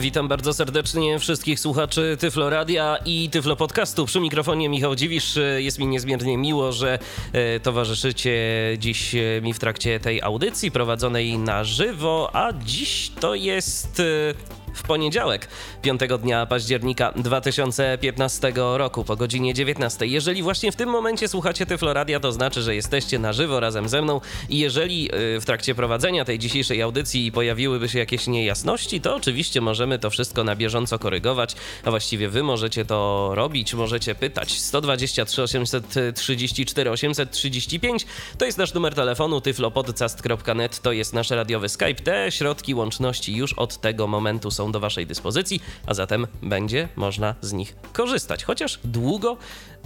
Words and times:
Witam 0.00 0.28
bardzo 0.28 0.54
serdecznie 0.54 1.18
wszystkich 1.18 1.60
słuchaczy 1.60 2.16
Tyflo 2.20 2.50
Radia 2.50 2.96
i 3.04 3.30
Tyflo 3.30 3.56
Podcastu. 3.56 4.06
Przy 4.06 4.20
mikrofonie 4.20 4.68
Michał 4.68 4.94
Dziwisz. 4.94 5.38
Jest 5.56 5.78
mi 5.78 5.86
niezmiernie 5.86 6.38
miło, 6.38 6.72
że 6.72 6.98
e, 7.32 7.60
towarzyszycie 7.60 8.32
dziś 8.78 9.14
e, 9.14 9.40
mi 9.42 9.52
w 9.52 9.58
trakcie 9.58 10.00
tej 10.00 10.22
audycji 10.22 10.70
prowadzonej 10.70 11.38
na 11.38 11.64
żywo, 11.64 12.30
a 12.32 12.52
dziś 12.52 13.10
to 13.20 13.34
jest 13.34 14.00
e, 14.00 14.63
w 14.74 14.82
poniedziałek, 14.82 15.48
5 15.82 16.00
dnia 16.22 16.46
października 16.46 17.12
2015 17.12 18.52
roku 18.56 19.04
po 19.04 19.16
godzinie 19.16 19.54
19. 19.54 20.06
Jeżeli 20.06 20.42
właśnie 20.42 20.72
w 20.72 20.76
tym 20.76 20.88
momencie 20.88 21.28
słuchacie 21.28 21.66
Tyfloradia, 21.66 22.20
to 22.20 22.32
znaczy, 22.32 22.62
że 22.62 22.74
jesteście 22.74 23.18
na 23.18 23.32
żywo 23.32 23.60
razem 23.60 23.88
ze 23.88 24.02
mną 24.02 24.20
i 24.48 24.58
jeżeli 24.58 25.14
y, 25.14 25.40
w 25.40 25.44
trakcie 25.44 25.74
prowadzenia 25.74 26.24
tej 26.24 26.38
dzisiejszej 26.38 26.82
audycji 26.82 27.32
pojawiłyby 27.32 27.88
się 27.88 27.98
jakieś 27.98 28.26
niejasności, 28.26 29.00
to 29.00 29.16
oczywiście 29.16 29.60
możemy 29.60 29.98
to 29.98 30.10
wszystko 30.10 30.44
na 30.44 30.56
bieżąco 30.56 30.98
korygować, 30.98 31.56
a 31.84 31.90
właściwie 31.90 32.28
wy 32.28 32.42
możecie 32.42 32.84
to 32.84 33.30
robić, 33.34 33.74
możecie 33.74 34.14
pytać. 34.14 34.58
123 34.60 35.42
834 35.42 36.90
835 36.90 38.06
to 38.38 38.44
jest 38.44 38.58
nasz 38.58 38.74
numer 38.74 38.94
telefonu, 38.94 39.40
tyflopodcast.net 39.40 40.80
to 40.80 40.92
jest 40.92 41.12
nasz 41.12 41.30
radiowy 41.30 41.68
Skype. 41.68 41.94
Te 41.94 42.32
środki 42.32 42.74
łączności 42.74 43.36
już 43.36 43.52
od 43.52 43.80
tego 43.80 44.06
momentu 44.06 44.50
są 44.50 44.63
są 44.64 44.72
do 44.72 44.80
Waszej 44.80 45.06
dyspozycji, 45.06 45.60
a 45.86 45.94
zatem 45.94 46.26
będzie 46.42 46.88
można 46.96 47.34
z 47.40 47.52
nich 47.52 47.76
korzystać. 47.92 48.44
Chociaż 48.44 48.78
długo, 48.84 49.36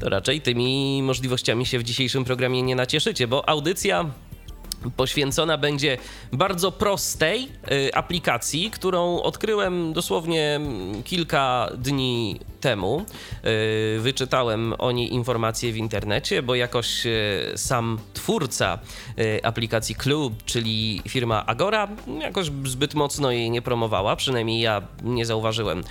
to 0.00 0.08
raczej 0.08 0.40
tymi 0.40 1.02
możliwościami 1.02 1.66
się 1.66 1.78
w 1.78 1.82
dzisiejszym 1.82 2.24
programie 2.24 2.62
nie 2.62 2.76
nacieszycie, 2.76 3.28
bo 3.28 3.48
audycja 3.48 4.10
poświęcona 4.96 5.58
będzie 5.58 5.98
bardzo 6.32 6.72
prostej 6.72 7.48
y, 7.72 7.94
aplikacji, 7.94 8.70
którą 8.70 9.22
odkryłem 9.22 9.92
dosłownie 9.92 10.60
kilka 11.04 11.68
dni 11.78 12.40
temu. 12.60 13.04
Y, 13.96 14.00
wyczytałem 14.00 14.74
o 14.78 14.92
niej 14.92 15.12
informacje 15.14 15.72
w 15.72 15.76
internecie, 15.76 16.42
bo 16.42 16.54
jakoś 16.54 17.06
y, 17.06 17.52
sam 17.56 17.98
twórca 18.14 18.78
aplikacji 19.42 19.94
Club, 19.94 20.44
czyli 20.44 21.02
firma 21.08 21.46
Agora, 21.46 21.88
jakoś 22.20 22.50
zbyt 22.64 22.94
mocno 22.94 23.30
jej 23.30 23.50
nie 23.50 23.62
promowała. 23.62 24.16
Przynajmniej 24.16 24.60
ja 24.60 24.82
nie 25.02 25.26
zauważyłem 25.26 25.84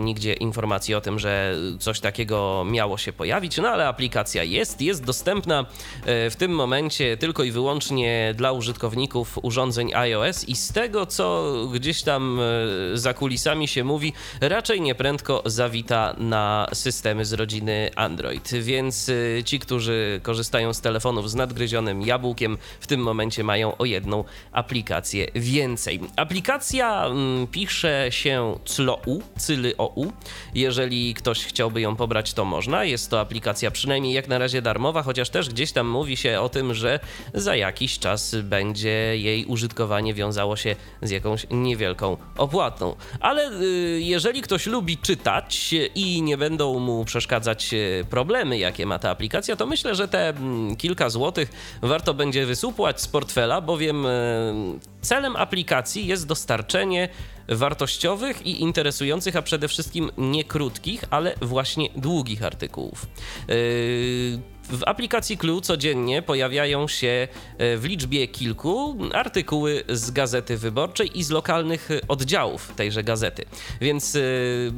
nigdzie 0.00 0.32
informacji 0.32 0.94
o 0.94 1.00
tym, 1.00 1.18
że 1.18 1.56
coś 1.78 2.00
takiego 2.00 2.64
miało 2.70 2.98
się 2.98 3.12
pojawić. 3.12 3.56
No 3.56 3.68
ale 3.68 3.88
aplikacja 3.88 4.44
jest, 4.44 4.80
jest 4.80 5.04
dostępna 5.04 5.66
w 6.04 6.34
tym 6.38 6.54
momencie 6.54 7.16
tylko 7.16 7.44
i 7.44 7.50
wyłącznie 7.50 8.05
dla 8.34 8.52
użytkowników 8.52 9.38
urządzeń 9.42 9.94
iOS 9.94 10.44
i 10.44 10.56
z 10.56 10.72
tego, 10.72 11.06
co 11.06 11.54
gdzieś 11.72 12.02
tam 12.02 12.40
e, 12.40 12.98
za 12.98 13.14
kulisami 13.14 13.68
się 13.68 13.84
mówi, 13.84 14.12
raczej 14.40 14.80
nieprędko 14.80 15.42
zawita 15.46 16.14
na 16.18 16.68
systemy 16.72 17.24
z 17.24 17.32
rodziny 17.32 17.90
Android. 17.96 18.50
Więc 18.52 19.08
e, 19.08 19.44
ci, 19.44 19.58
którzy 19.58 20.20
korzystają 20.22 20.72
z 20.72 20.80
telefonów 20.80 21.30
z 21.30 21.34
nadgryzionym 21.34 22.02
jabłkiem, 22.02 22.58
w 22.80 22.86
tym 22.86 23.00
momencie 23.00 23.44
mają 23.44 23.76
o 23.76 23.84
jedną 23.84 24.24
aplikację 24.52 25.26
więcej. 25.34 26.00
Aplikacja 26.16 27.06
mm, 27.06 27.46
pisze 27.46 28.06
się 28.10 28.58
CLOU, 28.64 29.22
CYLY-OU. 29.38 30.12
Jeżeli 30.54 31.14
ktoś 31.14 31.44
chciałby 31.44 31.80
ją 31.80 31.96
pobrać, 31.96 32.32
to 32.32 32.44
można. 32.44 32.84
Jest 32.84 33.10
to 33.10 33.20
aplikacja 33.20 33.70
przynajmniej 33.70 34.12
jak 34.12 34.28
na 34.28 34.38
razie 34.38 34.62
darmowa, 34.62 35.02
chociaż 35.02 35.30
też 35.30 35.48
gdzieś 35.48 35.72
tam 35.72 35.88
mówi 35.88 36.16
się 36.16 36.40
o 36.40 36.48
tym, 36.48 36.74
że 36.74 37.00
za 37.34 37.56
jakiś 37.56 37.95
czas 37.98 38.36
będzie 38.42 39.16
jej 39.16 39.44
użytkowanie 39.44 40.14
wiązało 40.14 40.56
się 40.56 40.76
z 41.02 41.10
jakąś 41.10 41.46
niewielką 41.50 42.16
opłatą. 42.36 42.96
Ale 43.20 43.50
y, 43.60 44.00
jeżeli 44.02 44.42
ktoś 44.42 44.66
lubi 44.66 44.98
czytać 44.98 45.74
i 45.94 46.22
nie 46.22 46.36
będą 46.36 46.78
mu 46.78 47.04
przeszkadzać 47.04 47.74
y, 47.74 48.04
problemy, 48.10 48.58
jakie 48.58 48.86
ma 48.86 48.98
ta 48.98 49.10
aplikacja, 49.10 49.56
to 49.56 49.66
myślę, 49.66 49.94
że 49.94 50.08
te 50.08 50.28
mm, 50.28 50.76
kilka 50.76 51.10
złotych 51.10 51.78
warto 51.82 52.14
będzie 52.14 52.46
wysupłać 52.46 53.00
z 53.00 53.08
portfela, 53.08 53.60
bowiem 53.60 54.06
y, 54.06 54.78
celem 55.00 55.36
aplikacji 55.36 56.06
jest 56.06 56.26
dostarczenie 56.26 57.08
wartościowych 57.48 58.46
i 58.46 58.62
interesujących, 58.62 59.36
a 59.36 59.42
przede 59.42 59.68
wszystkim 59.68 60.10
nie 60.18 60.44
krótkich, 60.44 61.04
ale 61.10 61.34
właśnie 61.42 61.88
długich 61.96 62.42
artykułów. 62.42 63.06
Yy 63.48 64.55
w 64.70 64.82
aplikacji 64.86 65.38
Clue 65.38 65.60
codziennie 65.60 66.22
pojawiają 66.22 66.88
się 66.88 67.28
e, 67.58 67.76
w 67.76 67.84
liczbie 67.84 68.28
kilku 68.28 68.96
artykuły 69.12 69.84
z 69.88 70.10
gazety 70.10 70.56
wyborczej 70.56 71.18
i 71.18 71.22
z 71.22 71.30
lokalnych 71.30 71.88
oddziałów 72.08 72.72
tejże 72.76 73.04
gazety. 73.04 73.44
Więc 73.80 74.16
e, 74.16 74.20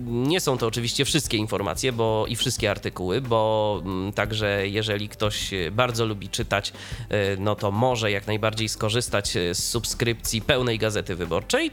nie 0.06 0.40
są 0.40 0.58
to 0.58 0.66
oczywiście 0.66 1.04
wszystkie 1.04 1.36
informacje 1.36 1.92
bo 1.92 2.24
i 2.28 2.36
wszystkie 2.36 2.70
artykuły, 2.70 3.20
bo 3.20 3.82
mm, 3.84 4.12
także 4.12 4.68
jeżeli 4.68 5.08
ktoś 5.08 5.50
bardzo 5.72 6.06
lubi 6.06 6.28
czytać, 6.28 6.72
e, 7.08 7.36
no 7.36 7.54
to 7.54 7.70
może 7.70 8.10
jak 8.10 8.26
najbardziej 8.26 8.68
skorzystać 8.68 9.32
z 9.52 9.58
subskrypcji 9.58 10.42
pełnej 10.42 10.78
gazety 10.78 11.16
wyborczej. 11.16 11.70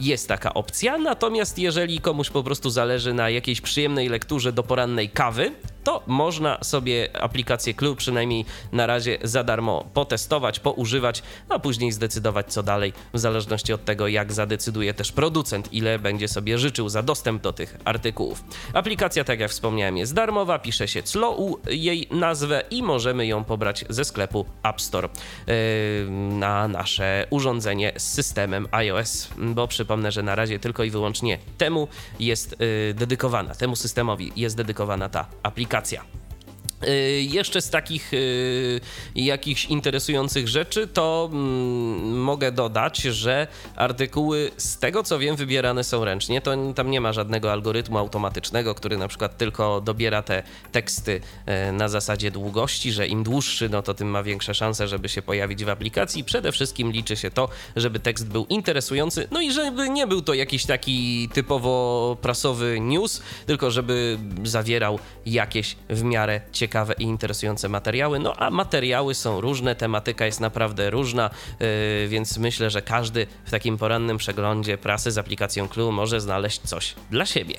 Jest 0.00 0.28
taka 0.28 0.54
opcja, 0.54 0.98
natomiast 0.98 1.58
jeżeli 1.58 2.00
komuś 2.00 2.30
po 2.30 2.42
prostu 2.42 2.70
zależy 2.70 3.14
na 3.14 3.30
jakiejś 3.30 3.60
przyjemnej 3.60 4.08
lekturze 4.08 4.52
do 4.52 4.62
porannej 4.62 5.08
kawy, 5.08 5.52
to 5.84 6.02
można 6.06 6.58
sobie 6.62 7.08
aplikację 7.22 7.74
Clue 7.74 7.96
przynajmniej 7.96 8.44
na 8.72 8.86
razie 8.86 9.18
za 9.22 9.44
darmo 9.44 9.84
potestować, 9.94 10.60
poużywać, 10.60 11.22
a 11.48 11.58
później 11.58 11.92
zdecydować 11.92 12.52
co 12.52 12.62
dalej, 12.62 12.92
w 13.12 13.18
zależności 13.18 13.72
od 13.72 13.84
tego, 13.84 14.08
jak 14.08 14.32
zadecyduje 14.32 14.94
też 14.94 15.12
producent, 15.12 15.72
ile 15.72 15.98
będzie 15.98 16.28
sobie 16.28 16.58
życzył 16.58 16.88
za 16.88 17.02
dostęp 17.02 17.42
do 17.42 17.52
tych 17.52 17.78
artykułów. 17.84 18.44
Aplikacja, 18.72 19.24
tak 19.24 19.40
jak 19.40 19.50
wspomniałem, 19.50 19.96
jest 19.96 20.14
darmowa, 20.14 20.58
pisze 20.58 20.88
się 20.88 21.02
CLOU 21.02 21.58
jej 21.70 22.08
nazwę 22.10 22.62
i 22.70 22.82
możemy 22.82 23.26
ją 23.26 23.44
pobrać 23.44 23.84
ze 23.88 24.04
sklepu 24.04 24.46
App 24.62 24.80
Store 24.80 25.08
yy, 25.46 25.54
na 26.30 26.68
nasze 26.68 27.26
urządzenie 27.30 27.92
z 27.96 28.02
systemem 28.02 28.68
iOS, 28.70 29.28
bo 29.38 29.68
przypomnę, 29.68 30.12
że 30.12 30.22
na 30.22 30.34
razie 30.34 30.58
tylko 30.58 30.84
i 30.84 30.90
wyłącznie 30.90 31.38
temu 31.58 31.88
jest 32.20 32.56
yy, 32.60 32.94
dedykowana, 32.94 33.54
temu 33.54 33.76
systemowi 33.76 34.32
jest 34.36 34.56
dedykowana 34.56 35.08
ta 35.08 35.26
aplikacja 35.42 35.73
aplikacja. 35.74 36.04
Y, 36.88 37.22
jeszcze 37.22 37.60
z 37.60 37.70
takich 37.70 38.14
y, 38.14 38.80
jakichś 39.14 39.64
interesujących 39.64 40.48
rzeczy 40.48 40.86
to 40.86 41.30
mm, 41.32 42.20
mogę 42.20 42.52
dodać, 42.52 42.98
że 42.98 43.46
artykuły 43.76 44.50
z 44.56 44.78
tego 44.78 45.02
co 45.02 45.18
wiem 45.18 45.36
wybierane 45.36 45.84
są 45.84 46.04
ręcznie. 46.04 46.40
To 46.40 46.52
tam 46.74 46.90
nie 46.90 47.00
ma 47.00 47.12
żadnego 47.12 47.52
algorytmu 47.52 47.98
automatycznego, 47.98 48.74
który 48.74 48.96
na 48.96 49.08
przykład 49.08 49.36
tylko 49.36 49.80
dobiera 49.80 50.22
te 50.22 50.42
teksty 50.72 51.20
y, 51.68 51.72
na 51.72 51.88
zasadzie 51.88 52.30
długości, 52.30 52.92
że 52.92 53.06
im 53.06 53.22
dłuższy, 53.22 53.68
no 53.68 53.82
to 53.82 53.94
tym 53.94 54.08
ma 54.08 54.22
większe 54.22 54.54
szanse, 54.54 54.88
żeby 54.88 55.08
się 55.08 55.22
pojawić 55.22 55.64
w 55.64 55.68
aplikacji. 55.68 56.24
Przede 56.24 56.52
wszystkim 56.52 56.92
liczy 56.92 57.16
się 57.16 57.30
to, 57.30 57.48
żeby 57.76 58.00
tekst 58.00 58.28
był 58.28 58.46
interesujący, 58.46 59.28
no 59.30 59.40
i 59.40 59.52
żeby 59.52 59.88
nie 59.88 60.06
był 60.06 60.22
to 60.22 60.34
jakiś 60.34 60.66
taki 60.66 61.28
typowo 61.32 62.16
prasowy 62.22 62.80
news, 62.80 63.22
tylko 63.46 63.70
żeby 63.70 64.18
zawierał 64.44 64.98
jakieś 65.26 65.76
w 65.88 66.02
miarę 66.02 66.40
ciekawe 66.52 66.63
ciekawe 66.64 66.94
i 66.98 67.02
interesujące 67.02 67.68
materiały. 67.68 68.18
No 68.18 68.34
a 68.36 68.50
materiały 68.50 69.14
są 69.14 69.40
różne, 69.40 69.74
tematyka 69.74 70.26
jest 70.26 70.40
naprawdę 70.40 70.90
różna, 70.90 71.30
yy, 71.60 72.08
więc 72.08 72.38
myślę, 72.38 72.70
że 72.70 72.82
każdy 72.82 73.26
w 73.44 73.50
takim 73.50 73.78
porannym 73.78 74.16
przeglądzie 74.16 74.78
prasy 74.78 75.10
z 75.10 75.18
aplikacją 75.18 75.68
Clue 75.68 75.92
może 75.92 76.20
znaleźć 76.20 76.60
coś 76.60 76.94
dla 77.10 77.26
siebie. 77.26 77.56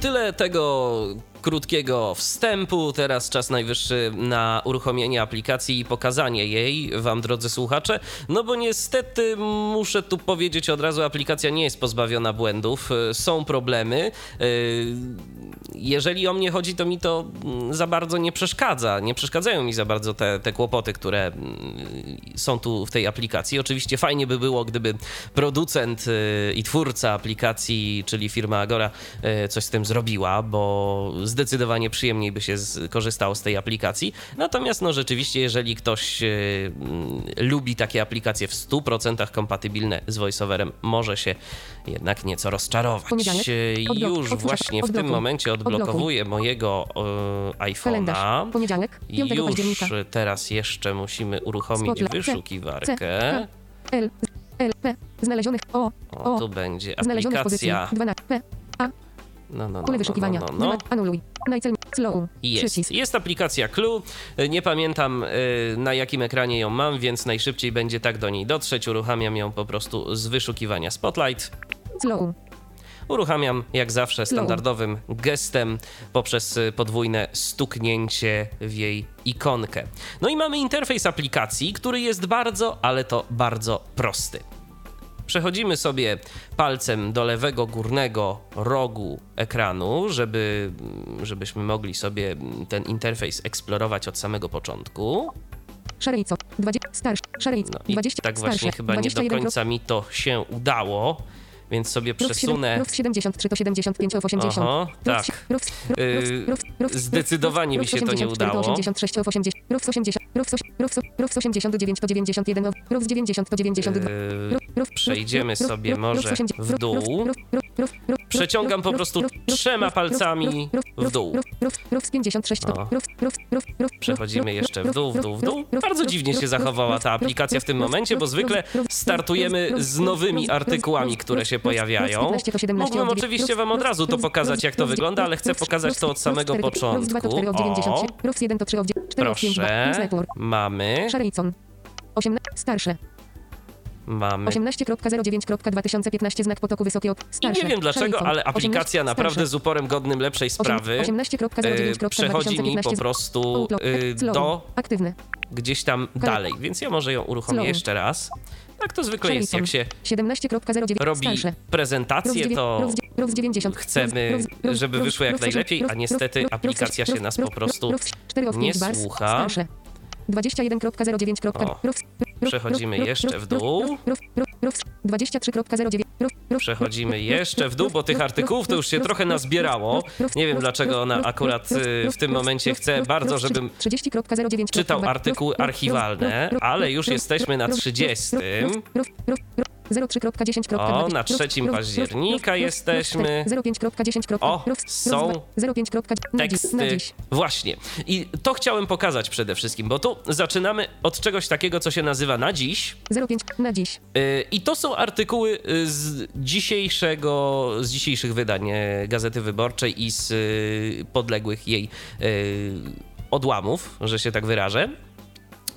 Tyle 0.00 0.32
tego 0.32 1.31
krótkiego 1.42 2.14
wstępu. 2.14 2.92
Teraz 2.92 3.30
czas 3.30 3.50
najwyższy 3.50 4.12
na 4.16 4.62
uruchomienie 4.64 5.22
aplikacji 5.22 5.78
i 5.78 5.84
pokazanie 5.84 6.46
jej 6.46 6.92
Wam, 7.00 7.20
drodzy 7.20 7.50
słuchacze. 7.50 8.00
No 8.28 8.44
bo 8.44 8.54
niestety 8.54 9.36
muszę 9.36 10.02
tu 10.02 10.18
powiedzieć 10.18 10.70
od 10.70 10.80
razu, 10.80 11.02
aplikacja 11.02 11.50
nie 11.50 11.64
jest 11.64 11.80
pozbawiona 11.80 12.32
błędów. 12.32 12.90
Są 13.12 13.44
problemy. 13.44 14.10
Yy, 14.40 14.46
jeżeli 15.74 16.28
o 16.28 16.32
mnie 16.32 16.50
chodzi, 16.50 16.74
to 16.74 16.84
mi 16.84 16.98
to 16.98 17.24
mm, 17.44 17.74
za 17.74 17.86
bardzo 17.86 18.18
nie 18.18 18.32
przeszkadza. 18.32 19.00
Nie 19.00 19.14
przeszkadzają 19.14 19.64
mi 19.64 19.72
za 19.72 19.84
bardzo 19.84 20.14
te, 20.14 20.40
te 20.40 20.52
kłopoty, 20.52 20.92
które 20.92 21.26
mm, 21.26 22.20
są 22.36 22.58
tu 22.58 22.86
w 22.86 22.90
tej 22.90 23.06
aplikacji. 23.06 23.58
Oczywiście 23.58 23.98
fajnie 23.98 24.26
by 24.26 24.38
było, 24.38 24.64
gdyby 24.64 24.94
producent 25.34 26.04
y, 26.08 26.52
i 26.56 26.62
twórca 26.62 27.12
aplikacji, 27.12 28.04
czyli 28.06 28.28
firma 28.28 28.60
Agora, 28.60 28.90
y, 29.44 29.48
coś 29.48 29.64
z 29.64 29.70
tym 29.70 29.84
zrobiła, 29.84 30.42
bo 30.42 31.12
zdecydowanie 31.24 31.90
przyjemniej 31.90 32.32
by 32.32 32.40
się 32.40 32.56
korzystało 32.90 33.34
z 33.34 33.42
tej 33.42 33.56
aplikacji. 33.56 34.14
Natomiast, 34.36 34.82
no 34.82 34.92
rzeczywiście, 34.92 35.40
jeżeli 35.40 35.76
ktoś 35.76 36.22
y, 36.22 36.72
mm, 36.80 37.22
lubi 37.36 37.76
takie 37.76 38.02
aplikacje 38.02 38.48
w 38.48 38.54
100% 38.54 39.30
kompatybilne 39.30 40.00
z 40.06 40.18
VoiceOverem, 40.18 40.72
może 40.82 41.16
się 41.16 41.34
jednak 41.86 42.24
nieco 42.24 42.50
rozczarować. 42.50 43.10
Już 44.00 44.34
właśnie 44.34 44.82
w 44.82 44.86
tym 44.86 44.96
odblokuj. 44.96 45.12
Momencie 45.60 45.82
odblokowuję 45.82 46.24
mojego 46.24 46.84
Kalendarz. 47.84 48.18
iPhone'a. 48.18 48.50
Poniedziałek, 48.50 49.00
5 49.08 49.30
Już 49.30 49.46
października. 49.46 49.86
teraz 50.10 50.50
jeszcze 50.50 50.94
musimy 50.94 51.40
uruchomić 51.42 51.84
Spotlight. 51.84 52.12
C, 52.12 52.18
wyszukiwarkę. 52.18 52.96
K, 52.96 53.06
L, 53.92 54.10
L, 54.58 54.72
P. 54.82 54.94
Znalezionych 55.22 55.60
O. 55.72 55.90
O, 56.12 56.34
O. 56.34 56.38
tu 56.38 56.48
będzie 56.48 56.94
Znalezionych 57.00 57.42
pozycji. 57.42 57.70
aplikacja. 57.70 57.96
12. 57.96 58.22
P. 58.28 58.40
A. 58.78 58.88
No, 58.88 58.92
no, 59.50 59.68
no, 59.68 59.82
Pole 59.82 59.92
no, 59.92 59.98
wyszukiwania. 59.98 60.40
no, 60.40 60.46
no, 60.58 60.66
no. 60.66 60.78
Anuluj. 60.90 61.20
Najcel. 61.48 61.72
Slow. 61.94 62.14
Jest. 62.42 62.64
Przycisk. 62.64 62.90
Jest 62.90 63.14
aplikacja 63.14 63.68
Clue. 63.68 64.02
Nie 64.48 64.62
pamiętam 64.62 65.24
y, 65.24 65.74
na 65.78 65.94
jakim 65.94 66.22
ekranie 66.22 66.58
ją 66.58 66.70
mam, 66.70 66.98
więc 66.98 67.26
najszybciej 67.26 67.72
będzie 67.72 68.00
tak 68.00 68.18
do 68.18 68.30
niej 68.30 68.46
dotrzeć. 68.46 68.88
Uruchamiam 68.88 69.36
ją 69.36 69.52
po 69.52 69.64
prostu 69.64 70.14
z 70.16 70.26
wyszukiwania 70.26 70.90
Spotlight. 70.90 71.52
Slow. 72.02 72.20
Uruchamiam 73.08 73.64
jak 73.72 73.92
zawsze 73.92 74.26
Slow. 74.26 74.38
standardowym 74.38 74.98
gestem 75.08 75.78
poprzez 76.12 76.56
y, 76.56 76.72
podwójne 76.76 77.28
stuknięcie 77.32 78.46
w 78.60 78.74
jej 78.74 79.06
ikonkę. 79.24 79.84
No 80.20 80.28
i 80.28 80.36
mamy 80.36 80.58
interfejs 80.58 81.06
aplikacji, 81.06 81.72
który 81.72 82.00
jest 82.00 82.26
bardzo, 82.26 82.78
ale 82.82 83.04
to 83.04 83.24
bardzo 83.30 83.84
prosty. 83.96 84.40
Przechodzimy 85.26 85.76
sobie 85.76 86.18
palcem 86.56 87.12
do 87.12 87.24
lewego 87.24 87.66
górnego 87.66 88.40
rogu 88.56 89.20
ekranu, 89.36 90.08
żeby, 90.08 90.72
żebyśmy 91.22 91.62
mogli 91.62 91.94
sobie 91.94 92.36
ten 92.68 92.82
interfejs 92.82 93.40
eksplorować 93.44 94.08
od 94.08 94.18
samego 94.18 94.48
początku. 94.48 95.32
Szarejco. 95.98 96.36
20. 96.58 96.88
Starszy. 96.92 97.22
Szarejco. 97.38 97.70
No 97.72 97.80
i 97.88 97.92
20. 97.92 98.22
tak 98.22 98.38
starsze. 98.38 98.56
właśnie 98.58 98.72
chyba 98.72 98.94
nie 98.94 98.96
do 98.96 99.08
21 99.08 99.38
końca 99.38 99.64
mi 99.64 99.80
to 99.80 100.04
się 100.10 100.44
udało, 100.50 101.22
więc 101.72 101.88
sobie 101.88 102.14
przesunę. 102.14 102.78
Ruf 102.78 102.94
73 102.94 103.48
to 103.48 103.56
75 103.56 104.14
of 104.14 104.24
80. 104.24 104.58
Aha, 104.58 104.86
tak. 105.04 105.26
Ruf, 105.50 105.62
zdecydowanie 106.90 107.78
mi 107.78 107.86
się 107.86 107.98
to 107.98 108.04
nie 108.06 108.26
84 108.26 108.50
to 108.50 108.58
udało. 108.58 108.72
86 108.72 109.18
of 109.18 109.28
80. 109.28 109.54
Ruf 109.70 109.88
80. 109.88 110.26
Ruf, 110.34 110.46
ruf, 110.78 110.90
ruf 111.18 111.36
89 111.36 112.00
to 112.00 112.06
91. 112.06 112.66
of- 112.66 112.74
Ruf 112.90 113.06
90 113.06 113.50
to 113.50 113.56
92. 113.56 114.10
Yy, 114.10 114.50
Ruf, 114.50 114.60
ruf, 114.76 114.88
przejdziemy 114.94 115.56
sobie 115.56 115.96
może 115.96 116.20
ruf 116.22 116.32
80, 116.32 116.66
w 116.68 116.78
dół. 116.78 117.26
Przeciągam 118.28 118.82
po 118.82 118.92
prostu 118.92 119.22
trzema 119.46 119.90
palcami 119.90 120.70
w 120.98 121.10
dół. 121.10 121.32
Ruf, 121.36 121.44
ruf, 121.60 121.74
ruf 121.92 122.06
z 122.06 122.10
56 122.10 122.62
to 122.62 122.72
O. 122.74 122.88
Przechodzimy 124.00 124.54
jeszcze 124.54 124.84
w 124.84 124.94
dół, 124.94 125.12
w 125.12 125.20
dół, 125.20 125.36
w 125.36 125.42
dół. 125.42 125.64
Bardzo 125.82 126.06
dziwnie 126.06 126.34
się 126.34 126.48
zachowała 126.48 126.98
ta 126.98 127.12
aplikacja 127.12 127.60
w 127.60 127.64
tym 127.64 127.76
momencie, 127.76 128.16
bo 128.16 128.26
zwykle 128.26 128.62
startujemy 128.90 129.70
z 129.78 129.98
nowymi 129.98 130.50
artykułami, 130.50 131.16
które 131.16 131.44
się 131.44 131.58
pojawiają. 131.58 132.18
ruf, 132.20 132.26
15 132.28 132.52
to 132.52 132.58
17 132.58 132.98
Mógłbym 132.98 133.18
oczywiście 133.18 133.56
wam 133.56 133.72
od 133.72 133.82
razu 133.82 134.06
to 134.06 134.18
pokazać, 134.18 134.64
jak 134.64 134.76
to 134.76 134.86
wygląda, 134.86 135.24
ale 135.24 135.36
chcę 135.36 135.54
pokazać 135.54 135.98
to 135.98 136.10
od 136.10 136.18
samego 136.18 136.56
początku. 136.56 137.00
Ruf 137.00 137.08
2 137.08 137.20
to 137.20 137.28
4 137.28 137.50
od 137.50 137.56
90. 137.56 137.98
O, 137.98 138.06
Ruf 138.26 138.42
1 138.42 138.58
to 138.58 138.64
3 138.64 138.80
od 138.80 138.86
4 139.08 139.30
od 139.30 139.40
5 139.40 139.54
proszę, 139.54 140.08
mamy, 140.36 141.08
Szarejcon. 141.10 141.52
18. 142.14 142.40
Starsze. 142.54 142.96
Mamy. 144.06 144.50
18.09.2015 144.50 146.44
znak 146.44 146.60
potoku 146.60 146.84
wysokie 146.84 147.10
od 147.10 147.20
I 147.20 147.24
starsze. 147.30 147.62
nie 147.62 147.68
wiem 147.68 147.80
dlaczego, 147.80 148.26
ale 148.26 148.44
aplikacja 148.44 149.00
18 149.00 149.04
naprawdę 149.04 149.34
starsze. 149.34 149.46
z 149.46 149.54
uporem 149.54 149.86
godnym 149.86 150.20
lepszej 150.20 150.50
sprawy 150.50 150.98
18.09.2015 151.02 152.08
przechodzi 152.08 152.62
mi 152.62 152.78
po 152.82 152.96
prostu 152.96 153.68
Slow. 154.16 154.34
do 154.34 154.66
Aktywny. 154.76 155.14
gdzieś 155.52 155.84
tam 155.84 156.08
dalej, 156.16 156.52
więc 156.60 156.80
ja 156.80 156.90
może 156.90 157.12
ją 157.12 157.22
uruchomię 157.22 157.64
jeszcze 157.64 157.94
raz. 157.94 158.30
Tak 158.78 158.92
to 158.92 159.04
zwykle 159.04 159.34
jest, 159.34 159.52
jak 159.52 159.66
się 159.66 159.86
17.09 160.04 161.04
robi 161.04 161.28
prezentację, 161.70 162.50
to 162.54 162.90
Rów 163.16 163.34
90. 163.34 163.76
chcemy, 163.76 164.38
żeby 164.72 164.98
wyszło 164.98 165.26
jak 165.26 165.40
najlepiej, 165.40 165.84
a 165.88 165.94
niestety 165.94 166.46
aplikacja 166.50 167.06
się 167.06 167.20
nas 167.20 167.36
po 167.36 167.50
prostu 167.50 167.94
nie 168.56 168.74
słucha. 168.74 169.46
Starsze. 170.32 171.12
21.09. 171.46 171.66
O, 171.66 171.80
przechodzimy 172.46 172.98
jeszcze 172.98 173.38
w 173.38 173.46
dół. 173.46 173.98
23.09. 175.06 176.02
Przechodzimy 176.58 177.20
jeszcze 177.20 177.68
w 177.68 177.74
dół, 177.74 177.90
bo 177.90 178.02
tych 178.02 178.20
artykułów 178.20 178.68
to 178.68 178.74
już 178.74 178.86
się 178.86 179.00
trochę 179.00 179.24
nazbierało. 179.24 180.02
Nie 180.36 180.46
wiem, 180.46 180.58
dlaczego 180.58 181.02
ona 181.02 181.22
akurat 181.22 181.72
y, 181.72 182.10
w 182.12 182.16
tym 182.16 182.30
momencie 182.30 182.74
chce 182.74 183.02
bardzo, 183.02 183.38
żebym 183.38 183.70
30.09. 183.78 184.64
czytał 184.70 185.04
artykuły 185.04 185.56
archiwalne, 185.56 186.50
ale 186.60 186.92
już 186.92 187.08
jesteśmy 187.08 187.56
na 187.56 187.68
30. 187.68 188.36
03.10. 189.92 190.76
O, 190.78 191.08
na 191.08 191.24
3 191.24 191.38
października 191.72 192.56
jesteśmy. 192.56 193.44
05.10. 193.48 194.38
O, 194.40 194.64
są 194.86 195.32
05. 195.74 195.88
Na 196.32 196.48
dziś. 196.48 196.72
Na 196.72 196.78
teksty. 196.78 197.14
Właśnie. 197.30 197.76
I 198.06 198.26
to 198.42 198.54
chciałem 198.54 198.86
pokazać 198.86 199.30
przede 199.30 199.54
wszystkim, 199.54 199.88
bo 199.88 199.98
tu 199.98 200.16
zaczynamy 200.28 200.88
od 201.02 201.20
czegoś 201.20 201.48
takiego, 201.48 201.80
co 201.80 201.90
się 201.90 202.02
nazywa 202.02 202.38
na 202.38 202.52
dziś. 202.52 202.96
05. 203.28 203.40
Na 203.58 203.72
dziś. 203.72 204.00
Yy, 204.14 204.44
I 204.50 204.60
to 204.60 204.76
są 204.76 204.96
artykuły 204.96 205.58
y, 205.68 205.86
z 205.86 206.28
dzisiejszego, 206.36 207.70
z 207.80 207.90
dzisiejszych 207.90 208.34
wydań 208.34 208.70
e, 208.70 209.08
Gazety 209.08 209.40
Wyborczej 209.40 210.02
i 210.02 210.10
z 210.10 210.30
y, 210.30 211.04
podległych 211.12 211.68
jej 211.68 211.88
y, 212.22 212.72
odłamów, 213.30 213.96
że 214.00 214.18
się 214.18 214.32
tak 214.32 214.46
wyrażę. 214.46 214.88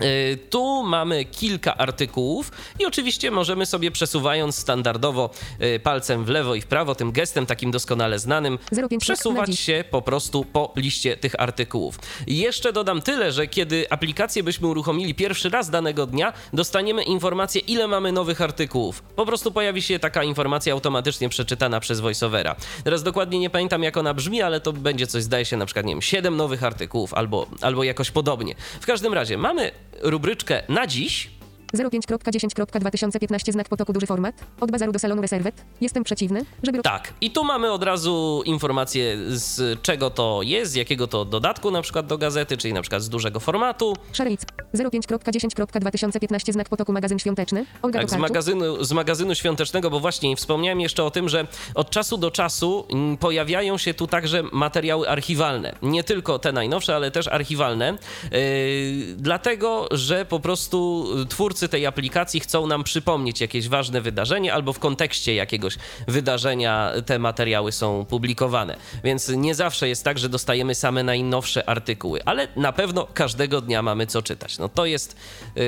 Y, 0.01 0.37
Tu 0.49 0.83
mamy 0.83 1.25
kilka 1.25 1.77
artykułów 1.77 2.51
i 2.79 2.85
oczywiście 2.85 3.31
możemy 3.31 3.65
sobie 3.65 3.91
przesuwając 3.91 4.55
standardowo 4.55 5.29
y, 5.61 5.79
palcem 5.79 6.25
w 6.25 6.29
lewo 6.29 6.55
i 6.55 6.61
w 6.61 6.67
prawo, 6.67 6.95
tym 6.95 7.11
gestem 7.11 7.45
takim 7.45 7.71
doskonale 7.71 8.19
znanym, 8.19 8.57
05 8.71 8.91
na 8.91 8.97
przesuwać 8.99 9.59
się 9.59 9.83
po 9.91 10.01
prostu 10.01 10.45
po 10.45 10.73
liście 10.75 11.17
tych 11.17 11.39
artykułów. 11.39 11.99
I 12.27 12.37
Jeszcze 12.37 12.73
dodam 12.73 13.01
tyle, 13.01 13.31
że 13.31 13.47
kiedy 13.47 13.89
aplikację 13.89 14.43
byśmy 14.43 14.67
uruchomili 14.67 15.15
pierwszy 15.15 15.49
raz 15.49 15.69
danego 15.69 16.05
dnia, 16.05 16.33
dostaniemy 16.53 17.03
informację, 17.03 17.61
ile 17.61 17.87
mamy 17.87 18.11
nowych 18.11 18.41
artykułów. 18.41 19.01
Po 19.01 19.25
prostu 19.25 19.51
pojawi 19.51 19.81
się 19.81 19.99
taka 19.99 20.23
informacja 20.23 20.73
automatycznie 20.73 21.29
przeczytana 21.29 21.79
przez 21.79 21.99
VoiceOvera. 21.99 22.55
Teraz 22.83 23.03
dokładnie 23.03 23.39
nie 23.39 23.49
pamiętam, 23.49 23.83
jak 23.83 23.97
ona 23.97 24.13
brzmi, 24.13 24.41
ale 24.41 24.61
to 24.61 24.73
będzie 24.73 25.07
coś, 25.07 25.23
zdaje 25.23 25.45
się, 25.45 25.57
na 25.57 25.65
przykład, 25.65 25.85
nie 25.85 25.93
wiem, 25.93 26.01
7 26.01 26.37
nowych 26.37 26.63
artykułów 26.63 27.13
albo, 27.13 27.47
albo 27.61 27.83
jakoś 27.83 28.11
podobnie. 28.11 28.55
W 28.81 28.85
każdym 28.85 29.13
razie 29.13 29.37
mamy 29.37 29.71
rubryczkę 30.01 30.63
na 30.69 30.87
dziś, 30.87 31.29
05.10.2015 31.73 33.51
znak 33.51 33.69
potoku 33.69 33.93
duży 33.93 34.05
format. 34.05 34.35
Od 34.61 34.71
bazaru 34.71 34.91
do 34.91 34.99
salonu 34.99 35.21
reserwet. 35.21 35.65
Jestem 35.81 36.03
przeciwny, 36.03 36.45
żeby... 36.63 36.81
Tak, 36.81 37.13
i 37.21 37.31
tu 37.31 37.43
mamy 37.43 37.71
od 37.71 37.83
razu 37.83 38.41
informację 38.45 39.17
z 39.27 39.81
czego 39.81 40.09
to 40.09 40.39
jest, 40.43 40.71
z 40.71 40.75
jakiego 40.75 41.07
to 41.07 41.25
dodatku 41.25 41.71
na 41.71 41.81
przykład 41.81 42.07
do 42.07 42.17
gazety, 42.17 42.57
czyli 42.57 42.73
na 42.73 42.81
przykład 42.81 43.01
z 43.01 43.09
dużego 43.09 43.39
formatu. 43.39 43.93
Szaric. 44.13 44.41
05.10.2015 44.75 46.53
znak 46.53 46.69
potoku 46.69 46.93
magazyn 46.93 47.19
świąteczny. 47.19 47.65
Olga 47.81 47.99
Tak, 47.99 48.09
z 48.09 48.15
magazynu, 48.15 48.83
z 48.83 48.91
magazynu 48.91 49.35
świątecznego, 49.35 49.89
bo 49.89 49.99
właśnie 49.99 50.35
wspomniałem 50.35 50.81
jeszcze 50.81 51.03
o 51.03 51.11
tym, 51.11 51.29
że 51.29 51.47
od 51.75 51.89
czasu 51.89 52.17
do 52.17 52.31
czasu 52.31 52.85
mm, 52.89 53.17
pojawiają 53.17 53.77
się 53.77 53.93
tu 53.93 54.07
także 54.07 54.43
materiały 54.51 55.09
archiwalne. 55.09 55.75
Nie 55.81 56.03
tylko 56.03 56.39
te 56.39 56.51
najnowsze, 56.51 56.95
ale 56.95 57.11
też 57.11 57.27
archiwalne. 57.27 57.97
Yy, 58.31 58.39
dlatego, 59.17 59.87
że 59.91 60.25
po 60.25 60.39
prostu 60.39 61.07
twórcy 61.29 61.54
tej 61.69 61.85
aplikacji 61.85 62.39
chcą 62.39 62.67
nam 62.67 62.83
przypomnieć 62.83 63.41
jakieś 63.41 63.69
ważne 63.69 64.01
wydarzenie 64.01 64.53
albo 64.53 64.73
w 64.73 64.79
kontekście 64.79 65.35
jakiegoś 65.35 65.77
wydarzenia 66.07 66.91
te 67.05 67.19
materiały 67.19 67.71
są 67.71 68.05
publikowane. 68.05 68.77
Więc 69.03 69.29
nie 69.29 69.55
zawsze 69.55 69.87
jest 69.89 70.03
tak, 70.03 70.19
że 70.19 70.29
dostajemy 70.29 70.75
same 70.75 71.03
najnowsze 71.03 71.69
artykuły, 71.69 72.19
ale 72.25 72.47
na 72.55 72.71
pewno 72.71 73.07
każdego 73.13 73.61
dnia 73.61 73.81
mamy 73.81 74.07
co 74.07 74.21
czytać. 74.21 74.57
No 74.57 74.69
to 74.69 74.85
jest 74.85 75.15
yy, 75.55 75.63